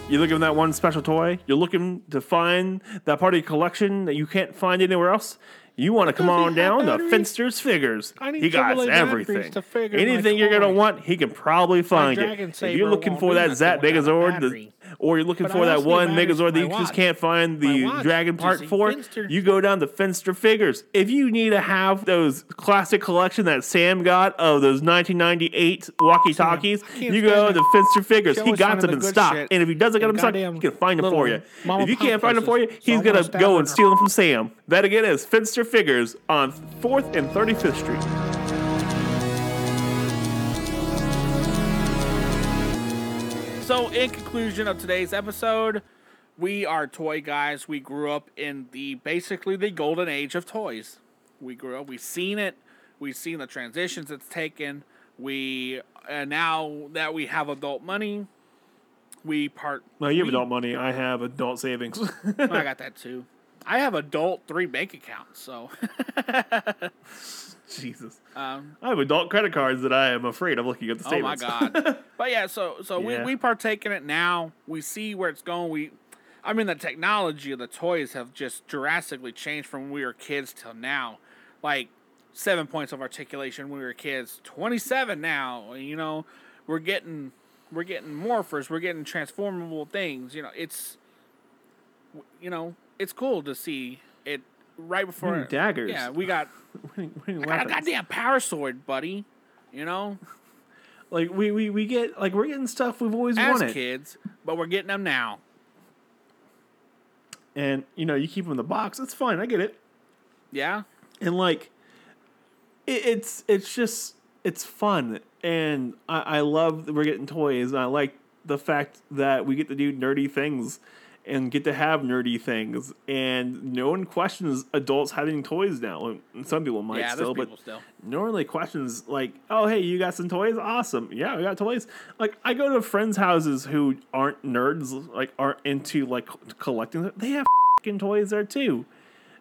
You're 0.08 0.20
looking 0.20 0.36
for 0.36 0.40
that 0.40 0.54
one 0.54 0.74
special 0.74 1.00
toy. 1.00 1.38
You're 1.46 1.56
looking 1.56 2.02
to 2.10 2.20
find 2.20 2.82
that 3.06 3.18
part 3.18 3.32
of 3.32 3.38
your 3.40 3.46
collection 3.46 4.04
that 4.04 4.14
you 4.14 4.26
can't 4.26 4.54
find 4.54 4.82
anywhere 4.82 5.10
else. 5.10 5.38
You 5.74 5.92
want 5.92 6.08
to 6.08 6.12
come 6.12 6.28
on 6.28 6.54
down 6.54 6.86
to? 6.86 7.08
Finster's 7.10 7.58
Figures. 7.58 8.12
He 8.34 8.50
got 8.50 8.78
everything. 8.88 9.50
to 9.52 9.62
Anything 9.74 10.38
you're 10.38 10.50
gonna 10.50 10.72
want, 10.72 11.00
he 11.00 11.16
can 11.16 11.30
probably 11.30 11.82
find 11.82 12.18
it. 12.18 12.40
If 12.40 12.76
you're 12.76 12.90
looking 12.90 13.16
for 13.16 13.34
that 13.34 13.56
Zap 13.56 13.80
Megazord. 13.80 14.72
Or 14.98 15.18
you're 15.18 15.26
looking 15.26 15.44
But 15.46 15.52
for 15.52 15.66
that 15.66 15.82
one 15.84 16.08
Megazord 16.10 16.54
that 16.54 16.60
you 16.60 16.68
just 16.68 16.94
can't 16.94 17.16
find 17.18 17.60
the 17.60 17.84
watch, 17.84 18.02
Dragon 18.02 18.36
Park 18.36 18.58
part 18.58 18.68
for, 18.68 18.92
Finster. 18.92 19.26
you 19.28 19.42
go 19.42 19.60
down 19.60 19.80
to 19.80 19.86
Finster 19.86 20.34
Figures. 20.34 20.84
If 20.92 21.10
you 21.10 21.30
need 21.30 21.50
to 21.50 21.60
have 21.60 22.04
those 22.04 22.42
classic 22.42 23.00
collection 23.02 23.44
that 23.46 23.64
Sam 23.64 24.02
got 24.02 24.38
of 24.38 24.62
those 24.62 24.82
1998 24.82 25.90
walkie 26.00 26.34
talkies, 26.34 26.80
Sam, 26.80 26.88
I 26.88 26.98
can't 26.98 27.14
you 27.14 27.22
go 27.22 27.52
to 27.52 27.64
Finster 27.72 28.02
Figures. 28.02 28.40
He 28.40 28.52
got 28.52 28.80
them 28.80 28.90
in 28.90 28.98
good 28.98 29.10
stock, 29.10 29.34
shit 29.34 29.48
and 29.50 29.62
if 29.62 29.68
he 29.68 29.74
doesn't 29.74 30.00
get 30.00 30.06
them 30.06 30.16
in 30.16 30.20
stock, 30.20 30.34
he 30.34 30.60
can 30.60 30.70
find 30.72 30.98
them 30.98 31.10
for 31.10 31.28
you. 31.28 31.42
If 31.64 31.88
you 31.88 31.96
can't 31.96 32.20
find 32.20 32.36
them 32.36 32.44
for 32.44 32.58
you, 32.58 32.68
he's 32.80 33.00
So 33.00 33.02
gonna 33.02 33.28
go 33.38 33.58
and 33.58 33.68
steal 33.68 33.90
them 33.90 33.98
from 33.98 34.08
Sam. 34.08 34.52
That 34.68 34.84
again 34.84 35.04
is 35.04 35.24
Finster 35.24 35.64
Figures 35.64 36.16
on 36.28 36.52
4th 36.80 37.16
and 37.16 37.28
35th 37.30 37.76
Street. 37.76 38.41
So, 43.72 43.88
in 43.88 44.10
conclusion 44.10 44.68
of 44.68 44.78
today's 44.78 45.14
episode, 45.14 45.80
we 46.36 46.66
are 46.66 46.86
toy 46.86 47.22
guys. 47.22 47.66
We 47.66 47.80
grew 47.80 48.12
up 48.12 48.28
in 48.36 48.66
the 48.70 48.96
basically 48.96 49.56
the 49.56 49.70
golden 49.70 50.10
age 50.10 50.34
of 50.34 50.44
toys. 50.44 50.98
We 51.40 51.54
grew 51.54 51.80
up. 51.80 51.86
We've 51.86 51.98
seen 51.98 52.38
it. 52.38 52.58
We've 53.00 53.16
seen 53.16 53.38
the 53.38 53.46
transitions 53.46 54.10
it's 54.10 54.28
taken. 54.28 54.84
We 55.18 55.80
and 56.06 56.28
now 56.28 56.88
that 56.92 57.14
we 57.14 57.28
have 57.28 57.48
adult 57.48 57.82
money, 57.82 58.26
we 59.24 59.48
part. 59.48 59.82
Well, 59.98 60.12
you 60.12 60.18
have 60.18 60.26
we- 60.26 60.34
adult 60.34 60.50
money. 60.50 60.76
I 60.76 60.92
have 60.92 61.22
adult 61.22 61.58
savings. 61.58 61.98
I 62.38 62.62
got 62.62 62.76
that 62.76 62.94
too. 62.94 63.24
I 63.64 63.78
have 63.78 63.94
adult 63.94 64.42
three 64.46 64.66
bank 64.66 64.92
accounts, 64.92 65.40
so 65.40 65.70
Jesus. 67.80 68.20
um, 68.36 68.76
I 68.82 68.88
have 68.90 68.98
adult 68.98 69.30
credit 69.30 69.52
cards 69.52 69.82
that 69.82 69.92
I 69.92 70.10
am 70.10 70.24
afraid 70.24 70.58
of 70.58 70.66
looking 70.66 70.90
at 70.90 70.98
the 70.98 71.04
statements. 71.04 71.42
Oh 71.42 71.60
my 71.60 71.68
god! 71.70 71.98
but 72.18 72.30
yeah, 72.30 72.46
so 72.46 72.76
so 72.82 73.00
Yeah. 73.00 73.20
we 73.20 73.32
we 73.32 73.36
partake 73.36 73.84
in 73.86 73.92
it 73.92 74.04
now. 74.04 74.52
We 74.66 74.80
see 74.80 75.14
where 75.14 75.28
it's 75.30 75.42
going. 75.42 75.70
We, 75.70 75.90
I 76.44 76.52
mean, 76.52 76.66
the 76.66 76.74
technology 76.74 77.52
of 77.52 77.58
the 77.58 77.66
toys 77.66 78.12
have 78.14 78.32
just 78.34 78.66
drastically 78.66 79.32
changed 79.32 79.68
from 79.68 79.82
when 79.84 79.90
we 79.92 80.04
were 80.04 80.12
kids 80.12 80.52
till 80.52 80.74
now. 80.74 81.18
Like 81.62 81.88
seven 82.32 82.66
points 82.66 82.92
of 82.92 83.00
articulation 83.00 83.68
when 83.68 83.78
we 83.80 83.84
were 83.84 83.92
kids, 83.92 84.40
twenty 84.44 84.78
seven 84.78 85.20
now. 85.20 85.74
You 85.74 85.96
know, 85.96 86.24
we're 86.66 86.78
getting 86.80 87.32
we're 87.70 87.84
getting 87.84 88.10
morphers. 88.10 88.68
We're 88.70 88.80
getting 88.80 89.04
transformable 89.04 89.86
things. 89.86 90.34
You 90.34 90.42
know, 90.42 90.50
it's 90.56 90.96
you 92.40 92.50
know 92.50 92.74
it's 92.98 93.12
cool 93.12 93.42
to 93.42 93.54
see 93.54 94.00
it 94.24 94.40
right 94.88 95.06
before 95.06 95.32
Mm, 95.36 95.48
daggers. 95.48 95.90
Yeah, 95.90 96.10
we 96.10 96.26
got 96.26 96.48
Winning- 96.96 97.20
winning 97.26 97.44
I 97.44 97.56
got 97.58 97.66
a 97.66 97.68
goddamn 97.68 98.06
power 98.06 98.40
sword, 98.40 98.86
buddy. 98.86 99.24
You 99.72 99.84
know. 99.84 100.18
Like 101.10 101.30
we, 101.30 101.50
we, 101.50 101.68
we 101.70 101.86
get 101.86 102.18
like 102.20 102.32
we're 102.32 102.46
getting 102.46 102.66
stuff 102.66 103.00
we've 103.02 103.14
always 103.14 103.36
as 103.36 103.60
wanted. 103.60 103.74
kids, 103.74 104.16
but 104.46 104.56
we're 104.56 104.66
getting 104.66 104.88
them 104.88 105.02
now. 105.02 105.38
And 107.54 107.84
you 107.96 108.06
know, 108.06 108.14
you 108.14 108.28
keep 108.28 108.44
them 108.44 108.52
in 108.52 108.56
the 108.56 108.64
box, 108.64 108.98
That's 108.98 109.12
fine, 109.14 109.38
I 109.38 109.46
get 109.46 109.60
it. 109.60 109.78
Yeah, 110.50 110.82
and 111.20 111.36
like 111.36 111.70
it, 112.86 113.04
it's 113.06 113.44
it's 113.48 113.74
just 113.74 114.16
it's 114.44 114.64
fun 114.64 115.20
and 115.44 115.94
I, 116.08 116.20
I 116.20 116.40
love 116.40 116.86
that 116.86 116.92
we're 116.94 117.04
getting 117.04 117.26
toys 117.26 117.70
and 117.70 117.78
i 117.80 117.84
like 117.84 118.16
the 118.44 118.58
fact 118.58 118.98
that 119.12 119.46
we 119.46 119.54
get 119.54 119.68
to 119.68 119.74
do 119.76 119.92
nerdy 119.92 120.28
things 120.30 120.80
and 121.24 121.50
get 121.50 121.64
to 121.64 121.72
have 121.72 122.00
nerdy 122.00 122.40
things. 122.40 122.92
And 123.06 123.72
no 123.72 123.90
one 123.90 124.04
questions 124.04 124.64
adults 124.72 125.12
having 125.12 125.42
toys 125.42 125.80
now. 125.80 126.18
And 126.34 126.46
some 126.46 126.64
people 126.64 126.82
might 126.82 127.00
yeah. 127.00 127.14
still 127.14 127.34
but 127.34 127.58
still. 127.58 127.80
no 128.02 128.18
one 128.20 128.26
really 128.26 128.44
questions 128.44 129.06
like 129.06 129.32
oh 129.48 129.66
hey 129.66 129.80
you 129.80 129.98
got 129.98 130.14
some 130.14 130.28
toys? 130.28 130.56
Awesome. 130.58 131.10
Yeah 131.12 131.36
we 131.36 131.42
got 131.42 131.56
toys. 131.56 131.86
Like 132.18 132.36
i 132.44 132.54
go 132.54 132.72
to 132.74 132.82
friends 132.82 133.16
houses 133.16 133.64
who 133.64 133.96
aren't 134.12 134.42
nerds 134.42 135.12
like 135.14 135.32
aren't 135.38 135.58
into 135.64 136.06
like 136.06 136.28
collecting. 136.58 137.10
They 137.16 137.30
have 137.30 137.46
fucking 137.78 137.98
toys 137.98 138.30
there 138.30 138.44
too. 138.44 138.84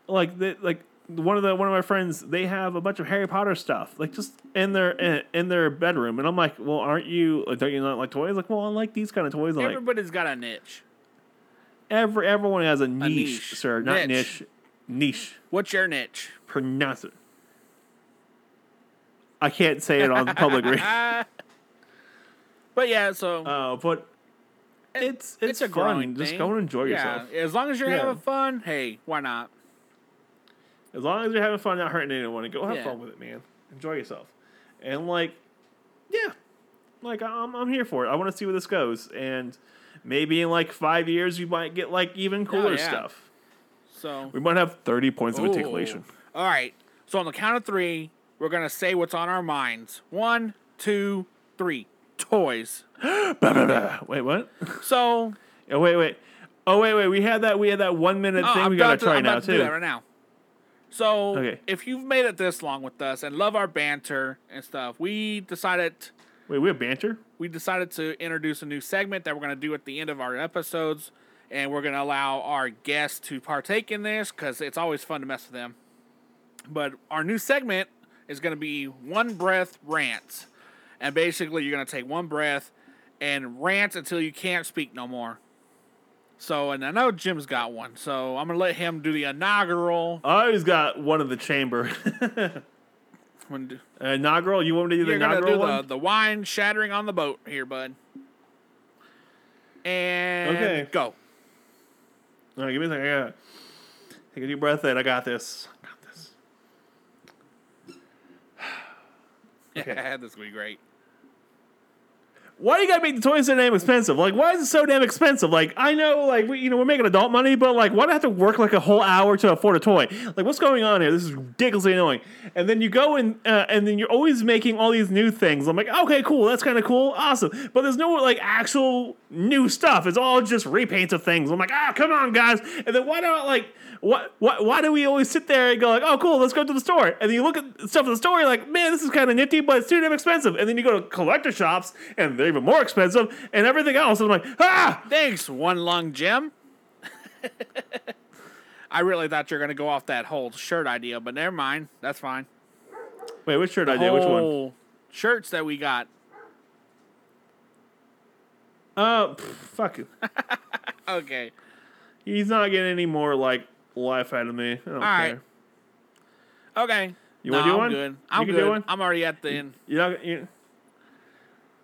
Like 0.08 0.38
the 0.38 0.58
like 0.62 0.84
one 1.08 1.36
of 1.36 1.44
the 1.44 1.56
one 1.56 1.68
of 1.68 1.74
my 1.74 1.82
friends 1.82 2.22
they 2.22 2.46
have 2.46 2.76
a 2.76 2.82
bunch 2.82 3.00
of 3.00 3.08
Harry 3.08 3.28
Potter 3.28 3.54
stuff 3.56 3.94
like 3.98 4.14
just 4.14 4.34
in 4.56 4.72
their 4.72 4.92
in, 4.92 5.24
in 5.34 5.50
their 5.50 5.70
bedroom. 5.70 6.20
And 6.20 6.28
I'm 6.28 6.36
like 6.36 6.56
well 6.60 6.78
aren't 6.78 7.08
you 7.08 7.44
like, 7.48 7.58
don't 7.58 7.72
you 7.72 7.82
not 7.82 7.98
like 7.98 8.12
toys? 8.12 8.36
Like 8.36 8.52
well 8.52 8.60
I 8.60 8.68
like 8.68 8.94
these 8.94 9.12
kind 9.12 9.26
of 9.26 9.34
toys 9.34 9.56
I'm 9.58 9.64
like 9.64 9.74
Everybody's 9.74 10.12
got 10.12 10.28
a 10.28 10.36
niche. 10.36 10.84
Every 11.92 12.26
everyone 12.28 12.64
has 12.64 12.82
a 12.82 12.88
niche, 12.88 13.16
niche. 13.16 13.54
sir 13.56 13.82
not 13.82 14.08
Niche. 14.08 14.42
niche 14.42 14.44
niche 14.88 15.36
What's 15.52 15.72
your 15.74 15.88
niche? 15.88 16.30
pronounce 16.48 17.04
it 17.04 17.14
I 19.42 19.50
can't 19.50 19.82
say 19.82 20.02
it 20.02 20.12
on 20.12 20.26
the 20.28 20.34
public 20.34 20.66
radio 20.66 20.84
but 22.76 22.88
yeah, 22.90 23.12
so 23.12 23.44
uh, 23.46 23.76
but 23.76 24.08
it's 24.94 25.38
it's, 25.42 25.62
it's 25.62 25.62
a 25.62 25.70
fun 25.70 26.16
just 26.16 26.32
thing. 26.32 26.38
go 26.38 26.52
and 26.52 26.60
enjoy 26.60 26.86
yeah, 26.86 27.22
yourself 27.24 27.34
As 27.34 27.54
long 27.54 27.70
as 27.72 27.80
you're 27.80 27.90
Yeah. 27.90 27.98
having 28.00 28.18
fun, 28.18 28.62
hey, 28.66 29.00
why 29.06 29.20
not? 29.22 29.50
As 30.94 31.04
long 31.04 31.26
as 31.26 31.32
you're 31.34 31.42
having 31.42 31.58
fun, 31.60 31.78
not 31.78 31.92
hurting 31.92 32.12
anyone, 32.12 32.50
go 32.52 32.66
have 32.68 32.76
Yeah. 32.76 32.84
fun 32.84 33.00
with 33.00 33.10
it, 33.10 33.20
man. 33.20 33.42
Enjoy 33.72 33.94
yourself. 33.94 34.28
And 34.82 35.08
like, 35.08 35.34
yeah, 36.10 36.34
like 37.02 37.22
I'm 37.24 37.56
I'm 37.56 37.70
here 37.70 37.86
for 37.86 38.06
it. 38.06 38.10
I 38.10 38.16
want 38.16 38.30
to 38.32 38.38
see 38.38 38.46
where 38.46 38.54
this 38.54 38.68
goes, 38.68 39.08
and 39.16 39.58
maybe 40.04 40.42
in 40.42 40.50
like 40.50 40.72
five 40.72 41.08
years, 41.10 41.40
we 41.40 41.46
might 41.46 41.74
get 41.74 41.92
like 41.92 42.16
even 42.16 42.42
oh, 42.42 42.46
cooler 42.52 42.70
Oh, 42.70 42.72
yeah. 42.72 42.90
stuff. 42.90 43.30
So, 43.98 44.30
We 44.34 44.40
might 44.40 44.58
have 44.58 44.78
thirty 44.84 45.12
points 45.12 45.38
of 45.38 45.46
articulation. 45.46 46.04
all 46.34 46.46
right. 46.46 46.74
So 47.06 47.20
on 47.20 47.26
the 47.26 47.32
count 47.34 47.58
of 47.58 47.66
three, 47.66 48.10
we're 48.40 48.50
gonna 48.50 48.70
say 48.70 48.96
what's 48.96 49.14
on 49.14 49.30
our 49.30 49.44
minds. 49.44 50.02
One, 50.10 50.54
two, 50.78 51.26
three. 51.58 51.88
Toys. 52.18 52.84
Blah, 53.02 53.34
blah, 53.34 53.66
blah. 53.66 54.00
Wait, 54.08 54.22
what? 54.22 54.52
So 54.84 55.34
oh, 55.72 55.80
wait, 55.80 55.96
wait. 55.96 56.18
Oh, 56.68 56.80
wait, 56.80 56.94
wait. 56.94 57.08
We 57.08 57.22
had 57.22 57.42
that. 57.42 57.58
We 57.58 57.70
had 57.70 57.80
that 57.80 57.98
one 57.98 58.22
minute 58.22 58.46
Oh, 58.48 58.54
thing. 58.54 58.64
I'm 58.64 58.72
we 58.72 58.78
gotta 58.78 58.98
to- 58.98 59.06
try 59.06 59.16
I'm 59.16 59.24
now 59.24 59.40
to 59.40 59.46
too. 59.58 59.62
right 59.64 59.82
now. 59.82 60.04
So, 60.92 61.38
Okay. 61.38 61.60
if 61.68 61.88
you've 61.88 62.04
made 62.04 62.26
it 62.26 62.38
this 62.38 62.62
long 62.62 62.82
with 62.84 63.02
us 63.02 63.24
and 63.24 63.36
love 63.38 63.56
our 63.56 63.66
banter 63.68 64.38
and 64.52 64.64
stuff, 64.64 65.00
we 65.00 65.40
decided 65.40 65.94
Wait, 66.52 66.58
we 66.58 66.68
have 66.68 66.78
banter. 66.78 67.18
we 67.38 67.48
decided 67.48 67.90
to 67.90 68.22
introduce 68.22 68.62
a 68.62 68.66
new 68.66 68.82
segment 68.82 69.24
that 69.24 69.34
we're 69.34 69.40
going 69.40 69.56
to 69.56 69.68
do 69.68 69.74
at 69.74 69.86
the 69.86 70.02
end 70.02 70.10
of 70.10 70.20
our 70.20 70.36
episodes, 70.36 71.10
and 71.50 71.72
we're 71.72 71.82
going 71.82 71.94
to 71.94 72.02
allow 72.02 72.42
our 72.42 72.68
guests 72.68 73.22
to 73.22 73.40
partake 73.40 73.90
in 73.90 74.04
this 74.04 74.34
because 74.34 74.60
it's 74.60 74.78
always 74.78 75.02
fun 75.02 75.22
to 75.22 75.26
mess 75.26 75.46
with 75.46 75.54
them. 75.54 75.76
But 76.68 76.92
our 77.10 77.24
new 77.24 77.38
segment 77.38 77.88
is 78.28 78.42
going 78.42 78.52
to 78.52 78.60
be 78.60 78.84
one 78.84 79.36
breath 79.36 79.80
rants, 79.82 80.48
and 81.00 81.16
basically 81.16 81.64
you're 81.64 81.72
going 81.72 81.86
to 81.86 81.90
take 81.90 82.06
one 82.06 82.28
breath 82.28 82.70
and 83.22 83.64
rant 83.64 83.96
until 83.96 84.20
you 84.20 84.34
can't 84.34 84.66
speak 84.66 84.94
no 84.94 85.08
more. 85.08 85.40
So, 86.38 86.72
and 86.72 86.84
I 86.84 86.92
know 86.92 87.14
Jim's 87.14 87.46
got 87.46 87.72
one, 87.72 87.96
so 87.96 88.36
I'm 88.36 88.48
gonna 88.48 88.58
let 88.58 88.76
him 88.76 89.02
do 89.02 89.14
the 89.14 89.26
inaugural. 89.26 90.20
I 90.24 90.48
always 90.48 90.64
got 90.64 91.00
one 91.00 91.22
of 91.22 91.30
the 91.30 91.38
chamber. 91.38 91.92
When 93.52 93.68
do- 93.68 93.80
uh, 94.02 94.08
inaugural. 94.10 94.64
You 94.64 94.76
want 94.76 94.90
me 94.90 94.98
to 94.98 95.04
do 95.04 95.10
the 95.10 95.16
inaugural 95.16 95.46
do 95.46 95.52
the, 95.54 95.60
one? 95.60 95.88
the 95.88 95.98
wine 95.98 96.44
shattering 96.46 96.92
on 96.94 97.06
the 97.06 97.14
boat 97.14 97.40
here, 97.46 97.66
bud. 97.66 97.96
And 99.84 100.56
Okay. 100.56 100.88
go. 100.92 101.14
All 102.58 102.66
right, 102.66 102.72
give 102.72 102.80
me 102.82 102.88
a 102.88 102.90
second. 102.90 103.06
I 103.06 103.10
gotta 103.20 103.34
take 104.36 104.44
a 104.44 104.48
deep 104.48 104.60
breath 104.60 104.86
in. 104.86 104.98
I 104.98 105.04
got 105.04 105.26
this. 105.26 105.68
I 105.84 105.88
got 105.88 106.02
this. 106.02 106.30
Okay. 109.78 109.94
Yeah, 109.96 110.18
this 110.22 110.36
will 110.36 110.44
be 110.44 110.52
great. 110.52 110.80
Why 112.62 112.76
do 112.76 112.84
you 112.84 112.88
gotta 112.88 113.02
make 113.02 113.16
the 113.16 113.22
toys 113.22 113.48
so 113.48 113.56
damn 113.56 113.74
expensive? 113.74 114.18
Like, 114.18 114.36
why 114.36 114.54
is 114.54 114.62
it 114.62 114.66
so 114.68 114.86
damn 114.86 115.02
expensive? 115.02 115.50
Like, 115.50 115.74
I 115.76 115.96
know, 115.96 116.28
like, 116.28 116.48
we, 116.48 116.60
you 116.60 116.70
know, 116.70 116.78
we're 116.78 116.86
making 116.86 117.08
adult 117.08 117.32
money, 117.32 117.56
but 117.56 117.76
like, 117.76 117.92
why 117.92 118.06
do 118.06 118.12
I 118.12 118.14
have 118.14 118.22
to 118.22 118.30
work 118.30 118.60
like 118.60 118.74
a 118.74 118.80
whole 118.80 119.02
hour 119.02 119.36
to 119.38 119.52
afford 119.52 119.78
a 119.78 119.80
toy? 119.80 120.08
Like, 120.38 120.46
what's 120.46 120.60
going 120.60 120.84
on 120.84 121.02
here? 121.02 121.12
This 121.12 121.24
is 121.24 121.34
ridiculously 121.34 121.94
annoying. 121.94 122.22
And 122.54 122.70
then 122.70 122.80
you 122.80 122.90
go 122.90 123.16
and 123.16 123.36
uh, 123.48 123.66
and 123.68 123.88
then 123.88 123.98
you're 123.98 124.12
always 124.12 124.44
making 124.44 124.78
all 124.78 124.92
these 124.92 125.10
new 125.10 125.32
things. 125.32 125.68
I'm 125.68 125.76
like, 125.76 125.88
okay, 125.88 126.22
cool, 126.22 126.46
that's 126.46 126.62
kind 126.62 126.78
of 126.78 126.84
cool, 126.84 127.16
awesome. 127.18 127.52
But 127.74 127.82
there's 127.82 127.98
no 127.98 128.14
like 128.14 128.38
actual 128.40 129.18
new 129.32 129.68
stuff. 129.68 130.06
It's 130.06 130.18
all 130.18 130.42
just 130.44 130.68
repaints 130.68 131.14
of 131.14 131.24
things. 131.24 131.50
I'm 131.50 131.58
like, 131.58 131.72
ah, 131.74 131.94
come 131.96 132.12
on, 132.12 132.32
guys. 132.32 132.60
And 132.86 132.96
then 132.96 133.08
why 133.08 133.22
don't 133.22 133.48
like 133.48 133.74
what, 134.02 134.34
what, 134.40 134.66
why 134.66 134.82
do 134.82 134.92
we 134.92 135.06
always 135.06 135.30
sit 135.30 135.48
there 135.48 135.72
and 135.72 135.80
go 135.80 135.90
like, 135.90 136.02
oh, 136.04 136.18
cool, 136.18 136.40
let's 136.40 136.54
go 136.54 136.64
to 136.64 136.74
the 136.74 136.80
store? 136.80 137.08
And 137.08 137.30
then 137.30 137.32
you 137.32 137.44
look 137.44 137.56
at 137.56 137.90
stuff 137.90 138.06
in 138.06 138.12
the 138.12 138.18
store, 138.18 138.40
you're 138.40 138.50
like, 138.50 138.68
man, 138.68 138.92
this 138.92 139.04
is 139.04 139.12
kind 139.12 139.30
of 139.30 139.36
nifty, 139.36 139.62
but 139.62 139.78
it's 139.78 139.90
too 139.90 140.02
damn 140.02 140.12
expensive. 140.12 140.56
And 140.56 140.68
then 140.68 140.76
you 140.76 140.84
go 140.84 141.00
to 141.00 141.08
collector 141.08 141.52
shops, 141.52 141.94
and 142.18 142.38
they're 142.38 142.48
even 142.52 142.64
more 142.64 142.82
expensive, 142.82 143.50
and 143.54 143.66
everything 143.66 143.96
else. 143.96 144.20
And 144.20 144.32
I'm 144.32 144.42
like, 144.42 144.56
ah, 144.60 145.04
Thanks, 145.10 145.50
one 145.50 145.78
lung 145.78 146.14
Jim. 146.14 146.52
I 148.92 149.00
really 149.00 149.28
thought 149.28 149.50
you 149.50 149.56
were 149.56 149.62
gonna 149.62 149.74
go 149.74 149.88
off 149.88 150.06
that 150.08 150.26
whole 150.26 150.52
shirt 150.52 150.86
idea, 150.86 151.20
but 151.20 151.34
never 151.34 151.56
mind. 151.56 151.88
That's 152.02 152.20
fine. 152.20 152.46
wait, 153.46 153.58
which 153.58 153.72
shirt 153.74 153.88
idea? 153.90 154.14
Which 154.14 154.26
one? 154.26 154.74
Shirts 155.10 155.50
that 155.52 155.66
we 155.66 155.78
got. 155.78 156.08
Uh, 158.98 159.30
pff, 159.36 159.40
fuck 159.40 160.00
it. 160.00 160.08
Okay. 161.10 161.52
He's 162.24 162.48
not 162.48 162.70
getting 162.70 162.92
any 162.92 163.06
more 163.06 163.36
like 163.36 163.68
life 163.96 164.32
out 164.32 164.48
of 164.48 164.56
me. 164.56 164.74
I 164.74 164.76
don't 164.86 164.94
All 164.96 165.00
care. 165.02 165.10
right. 165.10 165.40
Okay. 166.78 167.16
You 167.44 167.52
no, 167.52 167.58
wanna 167.60 167.70
do 167.70 167.74
I'm 167.74 167.78
one? 167.80 167.90
good. 167.92 168.18
I'm 168.30 168.46
can 168.46 168.56
good. 168.56 168.62
do 168.62 168.70
one? 168.70 168.84
I'm 168.88 169.02
already 169.02 169.26
at 169.26 169.42
the 169.42 169.50
end. 169.52 169.74
Not. 169.88 170.24
You, 170.24 170.48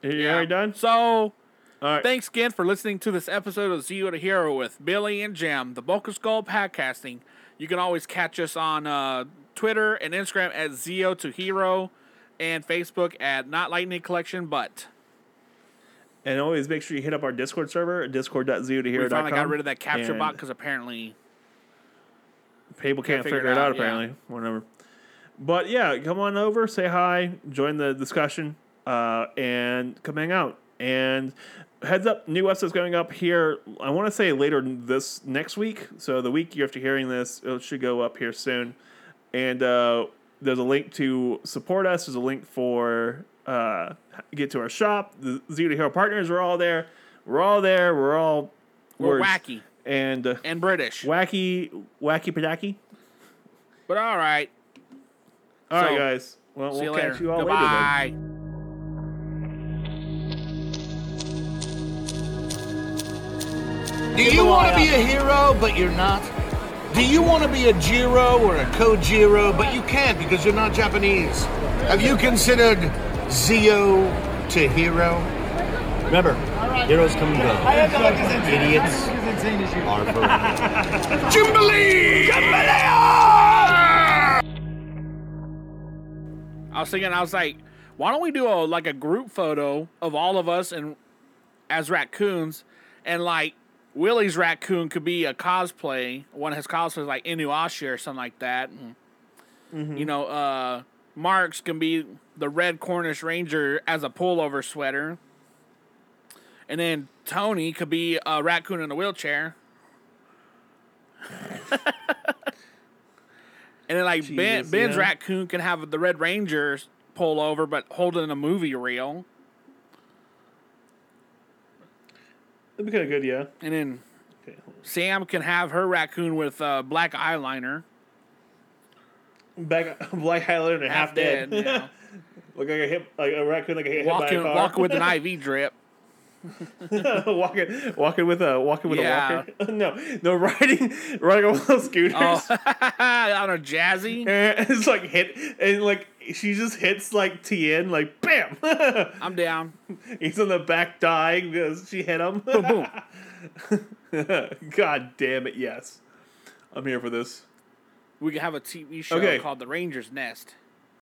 you 0.04 0.12
Yeah. 0.12 0.32
already 0.34 0.48
done? 0.48 0.74
So 0.74 0.90
All 0.92 1.34
right. 1.82 2.04
Thanks 2.04 2.28
again 2.28 2.52
for 2.52 2.66
listening 2.66 3.00
to 3.00 3.12
this 3.12 3.28
episode 3.30 3.72
of 3.72 3.82
Zeo 3.82 4.10
to 4.12 4.18
Hero 4.18 4.56
with 4.58 4.84
Billy 4.84 5.22
and 5.22 5.36
Jim, 5.36 5.74
the 5.76 5.82
Boca 5.82 6.12
Skull 6.14 6.44
Podcasting. 6.44 7.20
You 7.58 7.68
can 7.68 7.78
always 7.80 8.06
catch 8.06 8.40
us 8.40 8.56
on 8.58 8.88
uh, 8.88 9.26
Twitter 9.56 9.96
and 9.96 10.14
Instagram 10.14 10.52
at 10.56 10.72
Zeo 10.72 11.18
to 11.20 11.30
Hero 11.30 11.92
and 12.40 12.66
Facebook 12.68 13.16
at 13.20 13.48
Not 13.50 13.70
Lightning 13.72 14.02
Collection, 14.02 14.46
but 14.48 14.88
and 16.26 16.40
always 16.42 16.68
make 16.68 16.82
sure 16.82 16.98
you 16.98 17.04
hit 17.04 17.14
up 17.14 17.24
our 17.24 17.32
Discord 17.32 17.72
server, 17.72 18.08
discord.zeotohero.com. 18.08 19.04
we 19.04 19.10
finally 19.10 19.32
got 19.32 19.48
rid 19.48 19.60
of 19.60 19.66
that 19.66 19.80
captcha 19.80 20.18
bot 20.18 20.34
because 20.34 20.50
apparently 20.50 21.16
People 22.80 23.02
can't 23.02 23.24
figure 23.24 23.40
figure, 23.40 23.52
it 23.52 23.58
out, 23.58 23.70
out, 23.72 23.76
yeah. 23.76 23.82
apparently. 23.82 24.16
Whatever. 24.28 24.64
But 25.40 25.70
yeah, 25.70 25.98
come 26.00 26.20
on 26.20 26.36
over, 26.38 26.68
say 26.68 26.88
hi, 26.88 27.32
join 27.50 27.78
the 27.78 27.94
discussion, 27.94 28.56
uh, 28.88 29.28
and 29.38 30.02
come 30.04 30.16
hang 30.18 30.32
out. 30.32 30.58
And 30.80 31.34
heads 31.84 32.06
up, 32.08 32.28
new 32.28 32.50
episodes 32.50 32.72
going 32.74 32.96
up 32.96 33.12
here. 33.12 33.60
I 33.80 33.90
want 33.90 34.08
to 34.08 34.12
say 34.12 34.32
later 34.32 34.62
this 34.62 35.24
next 35.26 35.58
week. 35.58 35.88
So 35.98 36.22
the 36.22 36.32
week 36.32 36.56
you're 36.56 36.66
after 36.68 36.80
hearing 36.80 37.10
this, 37.10 37.42
it 37.44 37.62
should 37.62 37.82
go 37.82 38.02
up 38.02 38.18
here 38.18 38.32
soon. 38.34 38.76
And 39.34 39.62
uh, 39.62 40.06
there's 40.42 40.60
a 40.60 40.64
link 40.64 40.94
to 40.94 41.40
support 41.44 41.86
us. 41.86 42.06
There's 42.06 42.16
a 42.16 42.20
link 42.20 42.46
for 42.46 43.26
uh, 43.46 43.94
get 44.34 44.52
to 44.52 44.60
our 44.60 44.70
shop. 44.70 45.14
The 45.20 45.42
Zeo 45.50 45.70
to 45.70 45.76
Hero 45.76 45.90
partners 45.90 46.30
are 46.30 46.40
all 46.40 46.58
there. 46.58 46.88
We're 47.26 47.42
all 47.42 47.62
there. 47.62 47.94
We're 47.96 48.18
all 48.18 48.52
we're 48.98 49.20
words. 49.20 49.26
wacky 49.26 49.62
and 49.86 50.26
uh, 50.28 50.36
and 50.44 50.62
British. 50.62 51.04
wacky, 51.04 51.70
wacky 52.02 52.32
padaki. 52.34 52.76
But 53.88 53.98
all 53.98 54.18
right. 54.18 54.50
All 55.72 55.82
right, 55.82 55.90
So, 55.90 55.98
guys. 55.98 56.38
Well, 56.56 56.72
See 56.72 56.76
we'll 56.76 56.84
you 56.86 56.92
later. 56.92 57.12
catch 57.12 57.22
you 57.22 57.32
all 57.32 57.44
later. 57.46 58.18
then. 58.18 58.37
Do 64.18 64.24
you 64.24 64.48
want 64.48 64.72
to 64.72 64.76
be 64.76 64.88
a 64.88 64.98
hero, 64.98 65.56
but 65.62 65.78
you're 65.78 65.92
not? 65.92 66.24
Do 66.96 67.06
you 67.06 67.22
want 67.22 67.44
to 67.44 67.50
be 67.50 67.70
a 67.70 67.74
Jiro 67.74 68.40
or 68.40 68.56
a 68.58 68.66
Kojiro, 68.72 69.56
but 69.56 69.76
you 69.76 69.84
can't 69.84 70.18
because 70.18 70.44
you're 70.44 70.56
not 70.56 70.74
Japanese? 70.74 71.46
Have 71.86 72.02
you 72.02 72.18
considered 72.18 72.80
Zeo 73.28 74.10
to 74.50 74.68
hero? 74.70 75.24
Remember, 76.06 76.34
heroes 76.88 77.14
come 77.14 77.32
and 77.34 77.44
go. 77.44 77.70
Idiots 78.50 79.08
are 79.86 80.04
forever. 80.06 80.28
Jimbalee! 81.30 82.32
I 86.72 86.80
was 86.80 86.90
thinking, 86.90 87.14
I 87.14 87.22
was 87.22 87.34
like, 87.34 87.58
why 87.98 88.12
don't 88.12 88.24
we 88.24 88.32
do 88.32 88.48
a 88.48 88.66
like 88.66 88.88
a 88.88 88.94
group 88.94 89.30
photo 89.30 89.88
of 90.02 90.16
all 90.16 90.40
of 90.40 90.50
us 90.50 90.72
and 90.72 90.96
as 91.70 91.92
raccoons, 91.92 92.64
and 93.06 93.24
like 93.24 93.54
Willie's 93.98 94.38
raccoon 94.38 94.90
could 94.90 95.04
be 95.04 95.26
a 95.26 95.34
cosplay, 95.34 96.24
one 96.32 96.52
of 96.54 96.58
his 96.58 96.68
cosplays 96.68 97.08
like 97.08 97.24
Inuyasha 97.26 97.94
or 97.94 97.98
something 97.98 98.18
like 98.18 98.38
that. 98.40 98.70
And, 98.70 98.96
You 99.98 100.06
know, 100.06 100.26
uh, 100.26 100.84
Mark's 101.16 101.62
can 101.62 101.80
be 101.80 102.06
the 102.38 102.48
red 102.50 102.80
Cornish 102.80 103.24
Ranger 103.24 103.82
as 103.88 104.04
a 104.04 104.10
pullover 104.10 104.64
sweater, 104.64 105.18
and 106.70 106.80
then 106.80 107.08
Tony 107.26 107.74
could 107.74 107.90
be 107.90 108.20
a 108.26 108.42
raccoon 108.42 108.82
in 108.82 108.92
a 108.92 108.96
wheelchair. 108.96 109.56
And 113.90 113.98
then 113.98 114.06
like 114.06 114.28
Ben 114.36 114.70
Ben's 114.70 114.96
yeah. 114.96 115.02
raccoon 115.02 115.48
can 115.48 115.62
have 115.62 115.90
the 115.92 116.00
Red 116.00 116.20
Rangers 116.20 116.90
pull 117.16 117.40
over, 117.40 117.66
but 117.66 117.86
holding 117.92 118.30
a 118.30 118.36
movie 118.36 118.76
reel. 118.76 119.26
That'd 122.78 122.86
be 122.86 122.92
kind 122.92 123.04
of 123.04 123.10
good, 123.10 123.24
yeah. 123.24 123.46
And 123.62 123.74
then 123.74 124.00
Okay, 124.48 124.58
Sam 124.84 125.26
can 125.26 125.42
have 125.42 125.72
her 125.72 125.86
raccoon 125.88 126.36
with 126.36 126.62
uh, 126.62 126.82
black 126.84 127.14
eyeliner. 127.14 127.84
Back, 129.58 130.10
black 130.14 130.44
eyeliner 130.44 130.76
and 130.82 130.92
half, 130.92 131.14
dead. 131.16 131.52
yeah. 131.52 131.88
Look 132.56 132.70
like 132.70 132.80
a 132.80 132.88
hip, 132.88 133.12
like 133.18 133.34
a 133.34 133.46
raccoon, 133.46 133.76
like 133.76 133.86
a 133.86 133.90
hit 133.90 134.06
walking 134.06 134.42
by 134.44 134.50
a 134.50 134.54
car. 134.54 134.56
walking 134.56 134.82
with 134.82 134.92
an 134.94 135.02
IV 135.26 135.42
drip. 135.42 135.74
walking, 137.28 137.94
walking 137.98 138.26
with 138.28 138.42
a 138.42 138.60
walking 138.60 138.90
with 138.92 139.00
Yeah. 139.00 139.44
a 139.60 139.64
walker. 139.64 139.72
no, 139.72 139.98
no, 140.22 140.34
riding, 140.36 140.94
riding 141.20 141.46
on 141.46 141.52
one 141.54 141.62
of 141.62 141.68
those 141.68 141.86
scooters. 141.86 142.14
Oh, 142.16 142.40
don't 142.50 143.48
know, 143.48 143.58
Jazzy. 143.58 144.28
And 144.28 144.70
it's 144.70 144.88
like 144.88 145.02
hit, 145.04 145.36
and 145.60 145.84
like 145.84 146.08
she 146.34 146.54
just 146.54 146.78
hits 146.80 147.14
like 147.14 147.44
Tien, 147.44 147.90
like 147.90 148.20
bam. 148.22 148.58
I'm 149.22 149.36
down. 149.36 149.74
He's 150.20 150.40
on 150.40 150.50
the 150.50 150.60
back 150.60 151.00
dying 151.00 151.52
because 151.52 151.88
she 151.90 152.04
hit 152.04 152.20
him. 152.22 152.40
Boom, 152.40 152.62
boom. 152.64 152.88
God 154.72 155.12
damn 155.18 155.48
it! 155.48 155.56
Yes, 155.56 156.00
I'm 156.74 156.86
here 156.86 157.00
for 157.00 157.10
this. 157.10 157.44
We 158.20 158.32
could 158.32 158.42
have 158.42 158.56
a 158.56 158.60
TV 158.60 159.04
show 159.04 159.18
Okay. 159.18 159.38
called 159.40 159.60
The 159.60 159.68
Ranger's 159.68 160.12
Nest. 160.12 160.56